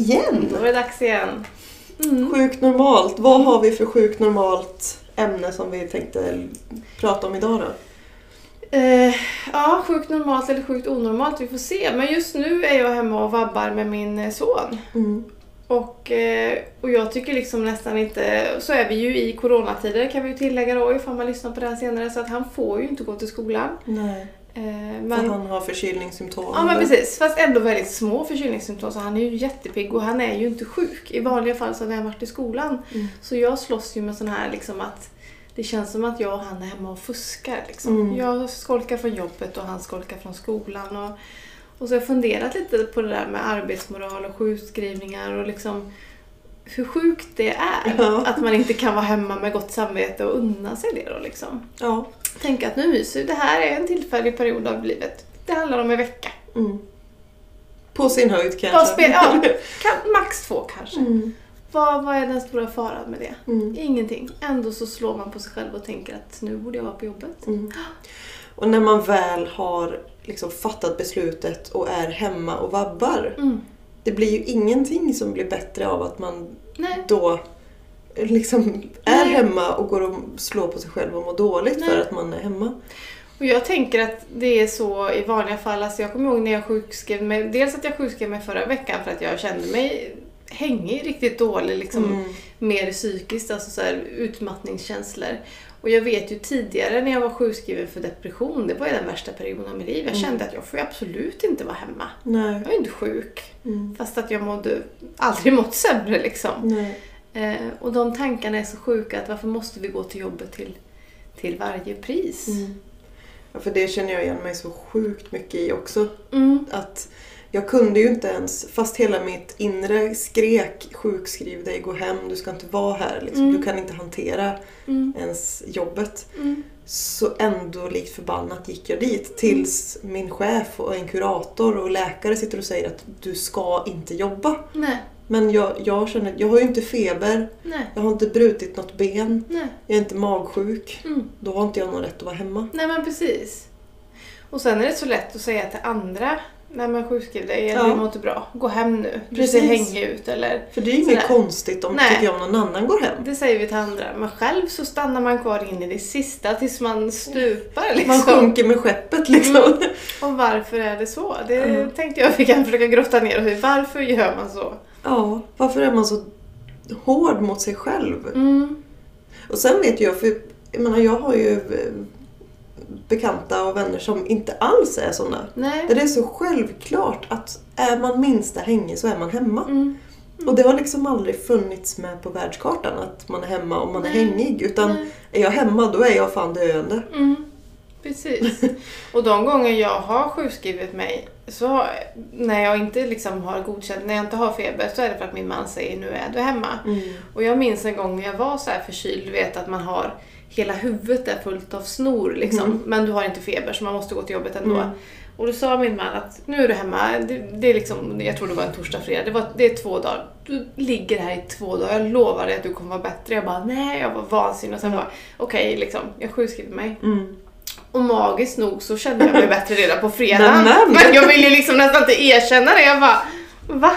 igen! 0.00 0.48
Då 0.50 0.56
är 0.56 0.62
det 0.62 0.72
dags 0.72 1.02
igen. 1.02 1.46
Mm. 2.04 2.30
Sjukt 2.30 2.60
normalt. 2.60 3.18
Vad 3.18 3.44
har 3.44 3.60
vi 3.60 3.70
för 3.70 3.86
sjukt 3.86 4.20
normalt 4.20 4.98
ämne 5.16 5.52
som 5.52 5.70
vi 5.70 5.88
tänkte 5.88 6.38
prata 7.00 7.26
om 7.26 7.34
idag 7.34 7.60
då? 7.60 7.66
Eh, 8.76 9.14
ja, 9.52 9.82
sjukt 9.86 10.08
normalt 10.08 10.50
eller 10.50 10.62
sjukt 10.62 10.86
onormalt, 10.86 11.40
vi 11.40 11.48
får 11.48 11.58
se. 11.58 11.90
Men 11.96 12.12
just 12.12 12.34
nu 12.34 12.64
är 12.64 12.78
jag 12.78 12.94
hemma 12.94 13.24
och 13.24 13.30
vabbar 13.30 13.70
med 13.70 13.86
min 13.86 14.18
eh, 14.18 14.30
son. 14.30 14.78
Mm. 14.94 15.24
Och, 15.66 16.10
eh, 16.10 16.58
och 16.80 16.90
jag 16.90 17.12
tycker 17.12 17.32
liksom 17.32 17.64
nästan 17.64 17.98
inte... 17.98 18.46
Så 18.58 18.72
är 18.72 18.88
vi 18.88 18.94
ju 18.94 19.18
i 19.18 19.32
coronatider 19.32 20.10
kan 20.10 20.22
vi 20.22 20.28
ju 20.28 20.36
tillägga 20.36 20.74
då 20.74 20.94
ifall 20.94 21.16
man 21.16 21.26
lyssnar 21.26 21.50
på 21.50 21.60
det 21.60 21.68
här 21.68 21.76
senare. 21.76 22.10
Så 22.10 22.20
att 22.20 22.28
han 22.28 22.44
får 22.54 22.80
ju 22.80 22.88
inte 22.88 23.04
gå 23.04 23.14
till 23.14 23.28
skolan. 23.28 23.68
Nej, 23.84 24.26
Eh, 24.54 24.62
för 24.62 25.00
men, 25.00 25.30
han 25.30 25.46
har 25.46 25.60
förkylningssymptom. 25.60 26.52
Ja 26.54 26.64
men 26.64 26.78
precis, 26.78 27.18
fast 27.18 27.38
ändå 27.38 27.60
väldigt 27.60 27.90
små 27.90 28.24
förkylningssymptom 28.24 28.92
så 28.92 28.98
han 28.98 29.16
är 29.16 29.20
ju 29.20 29.36
jättepigg 29.36 29.94
och 29.94 30.02
han 30.02 30.20
är 30.20 30.38
ju 30.38 30.46
inte 30.46 30.64
sjuk. 30.64 31.10
I 31.10 31.20
vanliga 31.20 31.54
fall 31.54 31.74
så 31.74 31.84
hade 31.84 31.94
han 31.94 32.04
varit 32.04 32.22
i 32.22 32.26
skolan. 32.26 32.78
Mm. 32.94 33.08
Så 33.20 33.36
jag 33.36 33.58
slåss 33.58 33.96
ju 33.96 34.02
med 34.02 34.16
sån 34.16 34.28
här 34.28 34.50
liksom 34.50 34.80
att 34.80 35.10
det 35.54 35.62
känns 35.62 35.92
som 35.92 36.04
att 36.04 36.20
jag 36.20 36.32
och 36.32 36.40
han 36.40 36.62
är 36.62 36.66
hemma 36.66 36.90
och 36.90 36.98
fuskar. 36.98 37.64
Liksom. 37.68 38.00
Mm. 38.00 38.16
Jag 38.16 38.50
skolkar 38.50 38.96
från 38.96 39.14
jobbet 39.14 39.56
och 39.56 39.64
han 39.64 39.80
skolkar 39.80 40.16
från 40.16 40.34
skolan. 40.34 40.96
Och, 40.96 41.10
och 41.78 41.88
så 41.88 41.94
har 41.94 42.00
jag 42.00 42.06
funderat 42.06 42.54
lite 42.54 42.78
på 42.78 43.02
det 43.02 43.08
där 43.08 43.26
med 43.26 43.48
arbetsmoral 43.48 44.24
och 44.24 44.36
sjukskrivningar 44.36 45.32
och 45.32 45.46
liksom 45.46 45.92
hur 46.64 46.84
sjukt 46.84 47.28
det 47.36 47.50
är 47.50 47.94
Ja. 47.98 48.22
att 48.26 48.40
man 48.40 48.54
inte 48.54 48.72
kan 48.72 48.94
vara 48.94 49.04
hemma 49.04 49.36
med 49.36 49.52
gott 49.52 49.70
samvete 49.70 50.24
och 50.24 50.38
unna 50.38 50.76
sig 50.76 50.90
det 50.94 51.12
då 51.12 51.18
liksom. 51.18 51.68
Ja. 51.80 52.06
Tänka 52.40 52.68
att 52.68 52.76
nu 52.76 52.88
myser 52.88 53.24
det 53.24 53.34
här 53.34 53.60
är 53.60 53.76
en 53.76 53.86
tillfällig 53.86 54.36
period 54.36 54.66
av 54.68 54.84
livet. 54.84 55.24
Det 55.46 55.52
handlar 55.52 55.78
om 55.78 55.90
en 55.90 55.96
vecka. 55.98 56.32
Mm. 56.56 56.78
På 57.92 58.08
sin 58.08 58.30
höjd 58.30 58.60
kanske. 58.60 59.08
Ja, 59.08 59.42
kan, 59.82 60.12
max 60.12 60.46
två 60.46 60.60
kanske. 60.76 61.00
Mm. 61.00 61.34
Vad, 61.72 62.04
vad 62.04 62.16
är 62.16 62.26
den 62.26 62.40
stora 62.40 62.66
faran 62.66 63.10
med 63.10 63.20
det? 63.20 63.52
Mm. 63.52 63.76
Ingenting. 63.78 64.30
Ändå 64.40 64.72
så 64.72 64.86
slår 64.86 65.16
man 65.16 65.30
på 65.30 65.38
sig 65.38 65.52
själv 65.52 65.74
och 65.74 65.84
tänker 65.84 66.14
att 66.14 66.42
nu 66.42 66.56
borde 66.56 66.76
jag 66.78 66.84
vara 66.84 66.94
på 66.94 67.04
jobbet. 67.04 67.46
Mm. 67.46 67.72
Och 68.54 68.68
när 68.68 68.80
man 68.80 69.02
väl 69.02 69.46
har 69.46 70.00
liksom 70.22 70.50
fattat 70.50 70.98
beslutet 70.98 71.68
och 71.68 71.88
är 71.88 72.08
hemma 72.08 72.56
och 72.56 72.72
vabbar. 72.72 73.34
Mm. 73.38 73.60
Det 74.02 74.12
blir 74.12 74.30
ju 74.30 74.44
ingenting 74.44 75.14
som 75.14 75.32
blir 75.32 75.50
bättre 75.50 75.88
av 75.88 76.02
att 76.02 76.18
man 76.18 76.56
Nej. 76.76 77.04
då 77.08 77.40
liksom 78.16 78.82
är 79.04 79.24
Nej. 79.24 79.34
hemma 79.34 79.74
och 79.74 79.88
går 79.88 80.00
och 80.00 80.16
slår 80.36 80.68
på 80.68 80.78
sig 80.78 80.90
själv 80.90 81.16
och 81.16 81.24
mår 81.24 81.36
dåligt 81.36 81.78
Nej. 81.80 81.88
för 81.88 82.00
att 82.00 82.12
man 82.12 82.32
är 82.32 82.38
hemma. 82.40 82.80
Och 83.38 83.46
jag 83.46 83.64
tänker 83.64 83.98
att 83.98 84.26
det 84.36 84.60
är 84.60 84.66
så 84.66 85.10
i 85.12 85.22
vanliga 85.22 85.56
fall. 85.56 85.82
Alltså 85.82 86.02
jag 86.02 86.12
kommer 86.12 86.30
ihåg 86.30 86.40
när 86.40 86.50
jag 86.50 86.64
sjukskrev 86.64 87.22
mig. 87.22 87.42
Dels 87.48 87.74
att 87.74 87.84
jag 87.84 87.96
sjukskrev 87.96 88.30
mig 88.30 88.40
förra 88.40 88.66
veckan 88.66 89.00
för 89.04 89.10
att 89.10 89.22
jag 89.22 89.40
kände 89.40 89.66
mig 89.66 90.16
hängig, 90.50 91.06
riktigt 91.06 91.38
dålig. 91.38 91.78
Liksom, 91.78 92.04
Mm. 92.04 92.24
Mer 92.58 92.92
psykiskt, 92.92 93.50
alltså 93.50 93.70
så 93.70 93.80
här, 93.80 93.94
utmattningskänslor. 93.94 95.38
Och 95.80 95.90
jag 95.90 96.00
vet 96.00 96.32
ju 96.32 96.38
tidigare 96.38 97.02
när 97.02 97.10
jag 97.12 97.20
var 97.20 97.30
sjukskriven 97.30 97.86
för 97.88 98.00
depression, 98.00 98.66
det 98.66 98.74
var 98.74 98.86
ju 98.86 98.92
den 98.92 99.06
värsta 99.06 99.32
perioden 99.32 99.66
av 99.66 99.78
mitt 99.78 99.86
liv. 99.86 99.96
Jag 100.04 100.06
Mm. 100.16 100.20
kände 100.20 100.44
att 100.44 100.52
jag 100.54 100.64
får 100.64 100.78
ju 100.78 100.84
absolut 100.86 101.44
inte 101.44 101.64
vara 101.64 101.74
hemma. 101.74 102.08
Nej. 102.22 102.60
Jag 102.64 102.72
är 102.74 102.78
inte 102.78 102.90
sjuk. 102.90 103.42
Mm. 103.64 103.94
Fast 103.98 104.18
att 104.18 104.30
jag 104.30 104.42
mådde, 104.42 104.78
aldrig 105.16 105.52
mått 105.52 105.74
sämre 105.74 106.22
liksom. 106.22 106.86
Eh, 107.32 107.54
och 107.80 107.92
de 107.92 108.16
tankarna 108.16 108.58
är 108.58 108.64
så 108.64 108.76
sjuka 108.76 109.20
att 109.22 109.28
varför 109.28 109.48
måste 109.48 109.80
vi 109.80 109.88
gå 109.88 110.02
till 110.04 110.20
jobbet 110.20 110.52
till, 110.52 110.76
till 111.36 111.58
varje 111.58 111.94
pris? 111.94 112.48
Mm. 112.48 112.74
Ja, 113.52 113.60
för 113.60 113.70
det 113.70 113.88
känner 113.88 114.12
jag 114.12 114.22
igen 114.22 114.36
mig 114.42 114.54
så 114.54 114.70
sjukt 114.70 115.32
mycket 115.32 115.54
i 115.60 115.72
också. 115.72 116.08
Mm. 116.32 116.66
Att 116.70 117.08
jag 117.50 117.68
kunde 117.68 118.00
ju 118.00 118.08
inte 118.08 118.28
ens, 118.28 118.66
fast 118.72 118.96
hela 118.96 119.24
mitt 119.24 119.54
inre 119.58 120.14
skrek 120.14 120.88
sjukskriv 120.94 121.64
dig, 121.64 121.80
gå 121.80 121.92
hem, 121.92 122.16
du 122.28 122.36
ska 122.36 122.50
inte 122.50 122.66
vara 122.70 122.94
här. 122.96 123.20
Liksom. 123.24 123.42
Mm. 123.42 123.56
Du 123.56 123.62
kan 123.62 123.78
inte 123.78 123.92
hantera 123.92 124.52
Mm. 124.86 125.12
ens 125.18 125.62
jobbet. 125.66 126.26
Mm. 126.36 126.62
Så 126.84 127.28
ändå 127.38 127.88
likt 127.88 128.14
förbannat 128.14 128.68
gick 128.68 128.90
jag 128.90 129.00
dit 129.00 129.36
tills 129.36 129.98
min 130.02 130.30
chef 130.30 130.66
och 130.76 130.96
en 130.96 131.08
kurator 131.08 131.76
och 131.76 131.90
läkare 131.90 132.36
sitter 132.36 132.58
och 132.58 132.64
säger 132.64 132.86
att 132.86 133.04
du 133.20 133.34
ska 133.34 133.84
inte 133.86 134.14
jobba. 134.14 134.56
Nej, 134.72 134.96
Men 135.26 135.50
jag, 135.50 135.72
jag 135.84 136.08
känner, 136.08 136.34
jag 136.38 136.48
har 136.48 136.58
ju 136.58 136.62
inte 136.64 136.82
feber, 136.82 137.48
nej, 137.62 137.90
jag 137.94 138.02
har 138.02 138.10
inte 138.10 138.26
brutit 138.26 138.76
något 138.76 138.96
ben, 138.96 139.44
nej. 139.48 139.66
jag 139.86 139.96
är 139.96 140.00
inte 140.02 140.14
magsjuk. 140.14 141.00
Mm. 141.04 141.28
Då 141.40 141.52
har 141.52 141.62
inte 141.62 141.80
jag 141.80 141.92
någon 141.92 142.02
rätt 142.02 142.16
att 142.16 142.22
vara 142.22 142.34
hemma. 142.34 142.68
Nej 142.72 142.86
men 142.86 143.04
precis. 143.04 143.66
Och 144.50 144.60
sen 144.60 144.80
är 144.80 144.86
det 144.86 144.94
så 144.94 145.06
lätt 145.06 145.36
att 145.36 145.42
säga 145.42 145.70
till 145.70 145.80
andra 145.82 146.40
Nej 146.72 146.88
men 146.88 147.08
sjukskriv 147.08 147.46
dig 147.46 147.70
eller 147.70 147.88
Ja. 147.88 147.94
mår 147.96 148.06
inte 148.06 148.18
bra. 148.18 148.48
Gå 148.52 148.68
hem 148.68 148.96
nu. 148.96 149.20
Du 149.30 149.46
ser 149.46 149.60
hängig 149.60 150.02
ut 150.02 150.28
eller... 150.28 150.62
För 150.72 150.80
det 150.80 150.90
är 150.90 150.94
ju 150.94 151.02
inget 151.02 151.26
konstigt 151.26 151.84
om, 151.84 151.94
Nej. 151.96 152.10
tycker 152.10 152.24
jag, 152.24 152.34
om 152.34 152.40
någon 152.52 152.68
annan 152.68 152.86
går 152.86 153.00
hem. 153.00 153.14
Det 153.24 153.34
säger 153.34 153.58
vi 153.58 153.66
till 153.66 153.76
andra. 153.76 154.04
Men 154.18 154.28
själv 154.28 154.66
så 154.66 154.84
stannar 154.84 155.20
man 155.20 155.38
kvar 155.38 155.68
in 155.70 155.82
i 155.82 155.86
det 155.86 155.98
sista 155.98 156.54
tills 156.54 156.80
man 156.80 157.12
stupar 157.12 157.94
liksom. 157.94 158.08
Man 158.16 158.22
sjunker 158.22 158.64
med 158.64 158.76
skeppet 158.78 159.28
liksom. 159.28 159.56
Mm. 159.56 159.78
Och 160.22 160.32
varför 160.32 160.78
är 160.78 160.96
det 160.98 161.06
så? 161.06 161.36
Det 161.48 161.54
Ja. 161.54 161.86
tänkte 161.96 162.20
jag 162.20 162.30
vi 162.36 162.44
kan 162.46 162.64
försöka 162.64 162.86
grotta 162.86 163.20
ner 163.20 163.46
i. 163.48 163.60
Varför 163.60 164.00
gör 164.00 164.36
man 164.36 164.50
så? 164.50 164.74
Ja, 165.02 165.40
varför 165.56 165.80
är 165.80 165.92
man 165.92 166.04
så 166.06 166.22
hård 167.04 167.40
mot 167.42 167.60
sig 167.60 167.74
själv? 167.74 168.26
Mm. 168.34 168.82
Och 169.50 169.58
sen 169.58 169.80
vet 169.80 170.00
jag, 170.00 170.20
för 170.20 170.34
jag 170.72 170.82
menar 170.82 170.98
jag 170.98 171.16
har 171.20 171.34
ju 171.34 171.52
eh, 171.52 171.92
bekanta 173.08 173.64
och 173.64 173.76
vänner 173.76 173.98
som 173.98 174.26
inte 174.26 174.52
alls 174.60 174.98
är 174.98 175.12
sådana. 175.12 175.46
Nej. 175.54 175.84
Där 175.88 175.94
det 175.94 176.00
är 176.00 176.06
så 176.06 176.22
självklart 176.22 177.26
att 177.28 177.60
är 177.76 177.98
man 177.98 178.20
minsta 178.20 178.60
hängig 178.60 178.98
så 178.98 179.08
är 179.08 179.18
man 179.18 179.30
hemma. 179.30 179.64
Mm. 179.64 179.98
Och 180.46 180.54
det 180.54 180.62
har 180.62 180.74
liksom 180.74 181.06
aldrig 181.06 181.46
funnits 181.46 181.98
med 181.98 182.22
på 182.22 182.30
världskartan 182.30 182.98
att 182.98 183.28
man 183.28 183.42
är 183.42 183.46
hemma 183.46 183.80
om 183.80 183.92
man 183.92 184.04
är 184.04 184.14
Nej. 184.14 184.24
hängig. 184.24 184.62
Utan 184.62 184.88
Nej. 184.88 185.06
är 185.32 185.40
jag 185.40 185.50
hemma 185.50 185.86
då 185.92 186.02
är 186.02 186.16
jag 186.16 186.32
fan 186.32 186.54
döende. 186.54 187.02
Mm. 187.14 187.36
Precis. 188.02 188.60
Och 189.12 189.24
de 189.24 189.44
gånger 189.44 189.70
jag 189.70 190.00
har 190.00 190.28
sjukskrivit 190.28 190.92
mig, 190.92 191.28
så 191.48 191.86
när 192.32 192.60
jag 192.60 192.78
inte 192.78 193.06
liksom 193.06 193.42
har 193.42 193.60
godkänt, 193.60 194.06
när 194.06 194.14
jag 194.14 194.24
inte 194.24 194.36
har 194.36 194.52
feber, 194.52 194.90
så 194.96 195.02
är 195.02 195.08
det 195.08 195.18
för 195.18 195.24
att 195.24 195.32
min 195.32 195.48
man 195.48 195.68
säger 195.68 196.00
nu 196.00 196.08
är 196.08 196.32
du 196.32 196.40
hemma. 196.40 196.78
Mm. 196.84 197.00
Och 197.34 197.42
jag 197.42 197.58
minns 197.58 197.84
en 197.84 197.96
gång 197.96 198.16
när 198.16 198.26
jag 198.26 198.34
var 198.34 198.58
så 198.58 198.70
här 198.70 198.80
förkyld, 198.80 199.26
du 199.26 199.30
vet 199.30 199.56
att 199.56 199.68
man 199.68 199.82
har 199.82 200.14
hela 200.50 200.72
huvudet 200.72 201.28
är 201.28 201.38
fullt 201.44 201.74
av 201.74 201.80
snor 201.80 202.32
liksom. 202.32 202.64
Mm. 202.64 202.82
Men 202.86 203.06
du 203.06 203.12
har 203.12 203.24
inte 203.24 203.40
feber 203.40 203.72
så 203.72 203.84
man 203.84 203.94
måste 203.94 204.14
gå 204.14 204.22
till 204.22 204.34
jobbet 204.34 204.56
ändå. 204.56 204.74
Mm. 204.74 204.88
Och 205.36 205.46
då 205.46 205.52
sa 205.52 205.78
min 205.78 205.96
man 205.96 206.14
att 206.14 206.40
nu 206.46 206.64
är 206.64 206.68
du 206.68 206.74
hemma, 206.74 207.18
det, 207.28 207.44
det 207.52 207.70
är 207.70 207.74
liksom, 207.74 208.20
jag 208.20 208.36
tror 208.36 208.48
det 208.48 208.54
var 208.54 208.62
en 208.62 208.72
torsdag, 208.72 209.00
fredag, 209.00 209.24
det, 209.24 209.30
var, 209.30 209.44
det 209.56 209.64
är 209.64 209.82
två 209.82 209.98
dagar. 209.98 210.26
Du 210.46 210.68
ligger 210.74 211.18
här 211.18 211.32
i 211.32 211.42
två 211.58 211.76
dagar, 211.76 211.98
jag 211.98 212.10
lovar 212.12 212.46
dig 212.46 212.56
att 212.56 212.62
du 212.62 212.72
kommer 212.72 212.90
vara 212.90 213.02
bättre. 213.02 213.34
Jag 213.34 213.44
bara 213.44 213.64
nej, 213.64 214.00
jag 214.00 214.10
var 214.10 214.22
vansinnig 214.22 214.74
och 214.74 214.80
sen 214.80 214.92
Ja. 214.92 214.96
bara 214.96 215.10
okej 215.36 215.76
liksom, 215.76 216.00
jag 216.18 216.30
sjukskriver 216.30 216.76
mig. 216.76 216.96
Mm. 217.02 217.36
Och 217.92 218.00
magiskt 218.00 218.58
nog 218.58 218.82
så 218.82 218.96
kände 218.96 219.24
jag 219.24 219.32
mig 219.34 219.46
bättre 219.48 219.74
redan 219.74 220.00
på 220.00 220.10
fredagen. 220.10 220.68
Men 220.88 221.14
jag 221.14 221.26
ville 221.26 221.50
liksom 221.50 221.76
nästan 221.76 222.02
inte 222.02 222.22
erkänna 222.22 222.74
det. 222.74 222.82
Jag 222.82 223.00
bara, 223.00 223.22
va? 223.66 223.92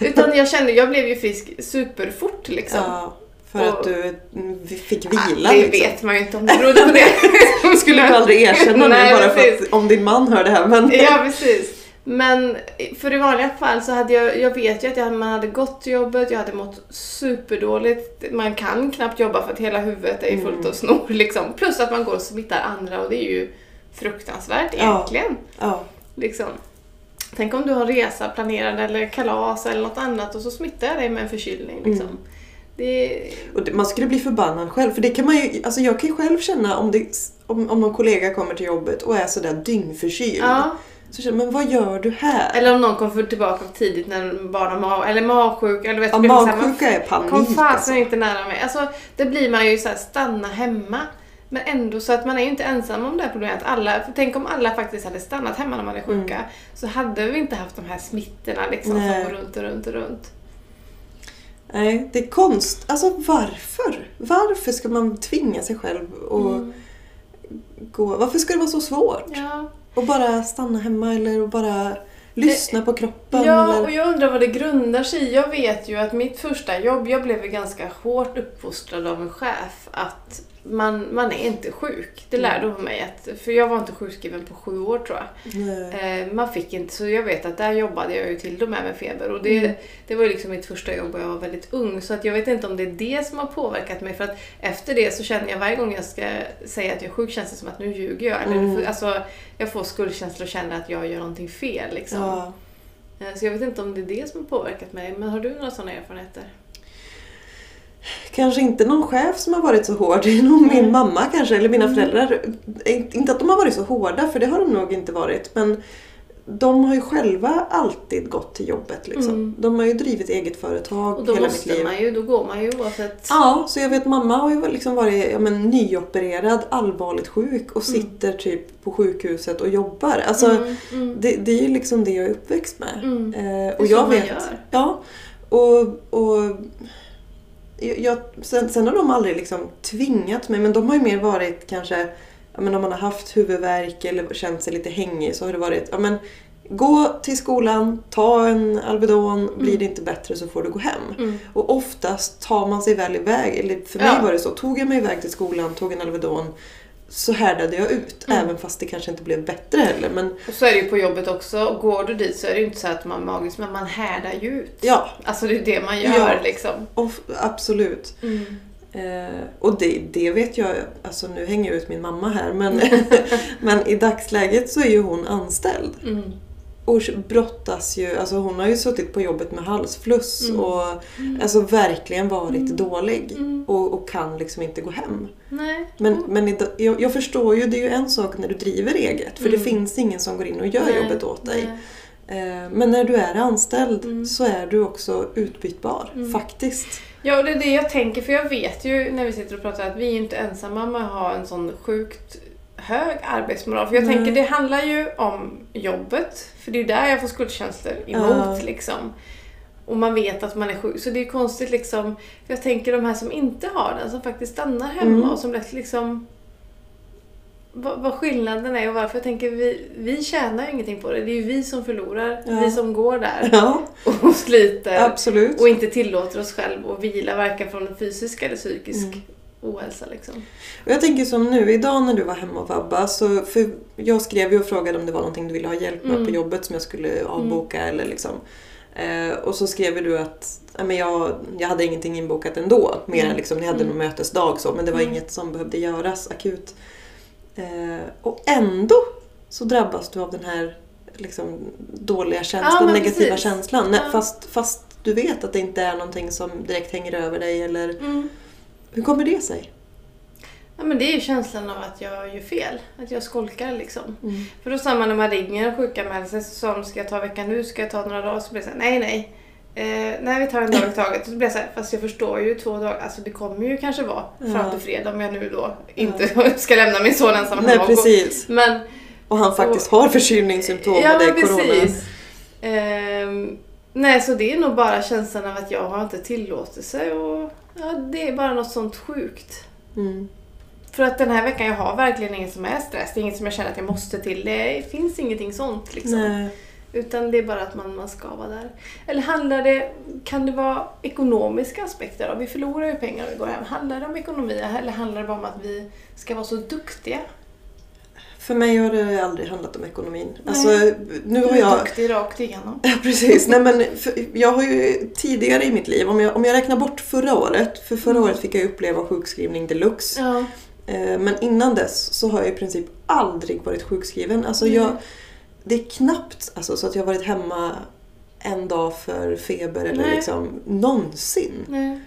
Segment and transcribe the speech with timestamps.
[0.00, 2.80] Utan jag kände, jag blev ju frisk superfort liksom.
[2.84, 3.16] Ja,
[3.52, 5.80] för att Och- du mm, fick Ah, vila det liksom.
[5.80, 7.76] vet man ju inte om det berodde på det.
[7.76, 9.66] Skulle du aldrig erkänna Nej, bara för precis.
[9.66, 10.66] att om din man hör det här.
[10.66, 10.90] Men...
[10.94, 11.74] Ja, precis.
[12.04, 12.56] Men
[12.98, 15.80] för i vanliga fall så hade jag, jag vet ju att jag, man hade gått
[15.82, 18.32] till jobbet, jag hade mått superdåligt.
[18.32, 21.44] Man kan knappt jobba för att hela huvudet är fullt av snor liksom.
[21.56, 23.48] Plus att man går och smittar andra och det är ju
[23.94, 24.82] fruktansvärt Ja.
[24.82, 25.36] egentligen.
[25.60, 25.82] Ja.
[26.14, 26.46] Liksom.
[27.36, 30.96] Tänk om du har resa planerad eller kalas eller något annat och så smittar jag
[30.96, 31.76] dig med en förkylning.
[31.84, 32.06] Liksom.
[32.06, 32.18] Mm.
[32.78, 33.22] Det,
[33.64, 34.92] det, man skulle bli förbannad själv.
[34.92, 37.80] För det kan man ju, alltså jag kan ju själv känna om, det, om, om
[37.80, 40.38] någon kollega kommer till jobbet och är sådär dyngförkyld.
[40.42, 40.76] ja.
[41.10, 42.58] Så känner men vad gör du här?
[42.58, 45.84] Eller om någon kommer tillbaka tidigt när barn har mag, eller magsjuk.
[45.84, 47.92] Eller vet, ja, här, magsjuka är panik Kom fasen alltså.
[47.92, 48.60] inte nära mig.
[48.62, 51.00] Alltså, det blir man ju så här, stanna hemma.
[51.48, 53.62] Men ändå så att man är ju inte ensam om det här problemet.
[53.64, 56.44] Alla, för tänk om alla faktiskt hade stannat hemma när man är sjuka.
[56.74, 59.24] Så hade vi inte haft de här smittorna liksom, som Nej.
[59.24, 60.32] går runt och runt och runt.
[61.72, 62.84] Nej, det är konst.
[62.86, 64.08] Alltså varför?
[64.18, 66.72] Varför ska man tvinga sig själv och Mm.
[67.92, 68.06] gå?
[68.06, 69.24] Varför ska det vara så svårt?
[69.34, 69.70] Ja.
[69.94, 71.96] Och bara stanna hemma eller och bara
[72.34, 73.42] Lyssna på kroppen.
[73.42, 73.82] Ja, eller...
[73.82, 75.34] och jag undrar vad det grundar sig i.
[75.34, 79.88] Jag vet ju att mitt första jobb, jag blev ganska hårt uppfostrad av en chef
[79.90, 82.26] att man, man är inte sjuk.
[82.30, 83.00] Det lärde hon mig.
[83.00, 86.20] Att, för jag var inte sjukskriven på sju år tror jag.
[86.20, 88.82] Eh, man fick inte, så jag vet att där jobbade jag ju till och med
[88.84, 89.30] med feber.
[89.30, 89.72] Och det, Mm.
[90.06, 92.00] det var ju liksom mitt första jobb och jag var väldigt ung.
[92.02, 94.14] Så att jag vet inte om det är det som har påverkat mig.
[94.14, 96.22] För att efter det så känner jag varje gång jag ska
[96.66, 98.42] säga att jag är sjuk känns det som att nu ljuger jag.
[98.42, 98.86] Eller, Mm.
[98.86, 99.22] alltså,
[99.58, 101.94] jag får skuldkänsla och känner att jag gör någonting fel.
[101.94, 102.18] Liksom.
[102.20, 102.52] Ja.
[103.20, 105.14] Eh, Så jag vet inte om det är det som har påverkat mig.
[105.18, 106.42] Men har du några sådana erfarenheter?
[108.34, 110.20] Kanske inte någon chef som har varit så hård.
[110.24, 111.94] Det är nog min mamma kanske, eller mina Mm.
[111.94, 112.40] föräldrar.
[113.12, 115.50] Inte att de har varit så hårda, för det har de nog inte varit.
[115.54, 115.82] Men
[116.50, 119.08] de har ju själva alltid gått till jobbet.
[119.08, 119.34] Liksom.
[119.34, 119.54] Mm.
[119.58, 121.84] De har ju drivit eget företag Och då hela mitt liv.
[121.84, 123.26] man ju, då går man ju oavsett.
[123.30, 127.82] Ja, så jag vet mamma har ju liksom varit ja, men, nyopererad, allvarligt sjuk och
[127.82, 130.22] sitter typ på sjukhuset och jobbar.
[130.28, 133.00] Alltså, mm, mm, det, det är ju liksom det jag är uppväxt med.
[133.02, 133.34] mm.
[133.34, 134.60] Eh, Det och så jag man vet, gör.
[134.70, 135.00] Ja.
[135.48, 135.80] Och,
[136.10, 136.56] och
[137.80, 141.66] jag- sen, sen har de aldrig liksom tvingat mig men de har ju mer varit
[141.66, 142.08] kanske
[142.54, 145.58] ja, men om man har haft huvudvärk eller känt sig lite hängig så har det
[145.58, 146.16] varit ja, men,
[146.70, 151.00] gå till skolan, ta en Alvedon, blir det inte bättre så får du gå hem.
[151.18, 151.38] Mm.
[151.52, 154.22] Och oftast tar man sig väl iväg, eller för mig Ja.
[154.22, 156.46] var det så, tog jag mig iväg till skolan, tog en Alvedon
[157.08, 158.28] så härdade jag ut.
[158.28, 158.44] Mm.
[158.44, 160.08] Även fast det kanske inte blev bättre heller.
[160.14, 161.64] Men Och så är det ju på jobbet också.
[161.64, 163.86] Och Går du dit så är det ju inte så att man magiskt, men man
[163.86, 164.78] härdar ju ut.
[164.80, 166.40] ja, Alltså det är det man gör Ja.
[166.42, 166.86] liksom.
[166.94, 168.14] och, absolut.
[168.22, 168.44] Mm.
[168.92, 172.80] Eh, och det, det vet jag, alltså nu hänger jag ut min mamma här men,
[173.60, 175.92] men i dagsläget så är ju hon anställd.
[176.02, 176.22] Mm.
[177.28, 180.60] Brottas ju, alltså hon har ju suttit på jobbet med halsfluss Mm.
[180.60, 180.82] och
[181.18, 181.38] Mm.
[181.42, 182.76] alltså verkligen varit Mm.
[182.76, 183.32] dålig.
[183.32, 183.64] Mm.
[183.68, 185.28] Och, och kan liksom inte gå hem.
[185.48, 185.86] Nej.
[185.98, 189.38] Men, men jag, jag förstår ju, det är ju en sak när du driver eget
[189.38, 189.58] för Mm.
[189.58, 191.64] det finns ingen som går in och gör Nej, jobbet åt dig.
[191.64, 191.78] nej.
[192.30, 194.26] Eh, men när du är anställd Mm.
[194.26, 196.32] så är du också utbytbar, Mm.
[196.32, 196.86] faktiskt.
[197.22, 199.62] Ja, och det är det jag tänker, för jag vet ju när vi sitter och
[199.62, 202.36] pratar att vi är inte ensamma med att ha en sån sjukt
[202.78, 203.86] hög arbetsmoral.
[203.86, 204.16] För jag Nej.
[204.16, 208.26] tänker, det handlar ju om jobbet, för det är ju där jag får skuldkänslor emot
[208.30, 208.58] Ja.
[208.64, 209.12] liksom.
[209.86, 212.16] Och man vet att man är sjuk, så det är konstigt liksom.
[212.46, 215.30] För jag tänker de här som inte har den, som faktiskt stannar hemma Mm.
[215.30, 216.26] och som lätt liksom
[217.72, 219.16] vad, vad skillnaden är och varför.
[219.16, 221.20] Jag tänker vi, vi tjänar ju ingenting på det.
[221.24, 222.42] Det är ju vi som förlorar.
[222.46, 222.60] Ja.
[222.64, 223.82] Vi som går där Ja,
[224.22, 225.00] och sliter.
[225.04, 225.60] absolut.
[225.60, 229.20] Och inte tillåter oss själv att vila varken från fysisk eller psykisk Mm.
[229.62, 230.06] Ohälsa.
[230.10, 230.34] Liksom.
[230.84, 234.22] Och jag tänker som nu, idag när du var hemma och vabba, så för jag
[234.22, 236.26] skrev ju och frågade om det var någonting du ville ha hjälp med Mm.
[236.26, 238.30] på jobbet som jag skulle avboka eller liksom.
[238.94, 243.18] Eh, och så skrev du att ja, men jag, jag hade ingenting inbokat ändå, mer
[243.18, 243.30] Mm.
[243.30, 243.88] än liksom, ni hade Mm.
[243.88, 245.12] någon mötesdag så, men det var Mm.
[245.12, 246.74] inget som behövde göras akut.
[247.56, 248.94] Eh, och ändå
[249.48, 250.76] så drabbas du av den här
[251.14, 251.58] liksom,
[251.92, 253.40] dåliga känslan, Ja, negativa precis.
[253.42, 253.92] känslan.
[253.94, 254.00] Ja.
[254.12, 257.88] Fast, fast du vet att det inte är någonting som direkt hänger över dig eller
[257.88, 258.28] Mm.
[258.92, 259.70] Hur kommer det sig?
[260.76, 262.78] Ja, men det är ju känslan av att jag gör fel.
[263.02, 264.16] Att jag skolkar liksom.
[264.22, 264.44] Mm.
[264.62, 267.20] För då samma när man ringer och sjukanmäler sig så sa de ska jag ta
[267.20, 268.40] veckan nu, ska jag ta några dagar?
[268.40, 269.32] Så blir det så här, nej nej.
[269.74, 271.24] Eh, nej vi tar en dag i taget.
[271.26, 273.76] Så blir jag så här, fast jag förstår ju två dagar, alltså det kommer ju
[273.76, 274.52] kanske vara Ja.
[274.52, 277.82] fram till fredag om jag nu då inte ska lämna min son ensam Nej hemma
[277.82, 277.94] och gå.
[277.96, 278.48] precis.
[278.48, 278.80] Men
[279.28, 281.62] Och han faktiskt har förkylningssymptom Ja, och det är corona.
[281.62, 282.02] precis.
[282.60, 283.58] Ehm,
[283.92, 287.92] nej, så det är nog bara känslan av att jag har inte tillåtelse och ja,
[287.92, 289.64] det är bara något sånt sjukt.
[289.96, 290.28] Mm.
[290.92, 293.10] För att den här veckan, jag har verkligen inget som är stress.
[293.14, 294.44] Det är inget som jag känner att jag måste till.
[294.44, 296.18] Det finns ingenting sånt liksom.
[296.20, 296.48] Nej.
[296.92, 298.70] Utan det är bara att man, man ska vara där.
[299.06, 299.92] Eller handlar det,
[300.24, 302.28] kan det vara ekonomiska aspekter?
[302.28, 302.34] Då?
[302.34, 303.64] Vi förlorar ju pengar om vi går hem.
[303.64, 307.18] Handlar det om ekonomi eller handlar det bara om att vi ska vara så duktiga?
[308.38, 310.28] För mig har det aldrig handlat om ekonomin.
[310.34, 310.42] Nej.
[310.46, 310.68] Alltså,
[311.24, 311.78] nu har Du är jag...
[311.78, 312.80] duktig rakt igenom.
[312.82, 313.48] Ja, precis.
[313.48, 313.84] Nej, men
[314.32, 317.78] jag har ju tidigare i mitt liv, om jag, om jag räknar bort förra året,
[317.88, 318.22] för förra Mm.
[318.22, 320.20] året fick jag uppleva sjukskrivning deluxe.
[320.20, 320.38] Ja.
[320.94, 324.44] Eh, Men innan dess så har jag i princip aldrig varit sjukskriven.
[324.46, 324.76] Alltså Mm.
[324.76, 324.92] jag,
[325.64, 327.72] det är knappt alltså, så att jag har varit hemma
[328.40, 330.14] en dag för feber eller Nej.
[330.16, 331.52] liksom någonsin.
[331.68, 332.00] Nej.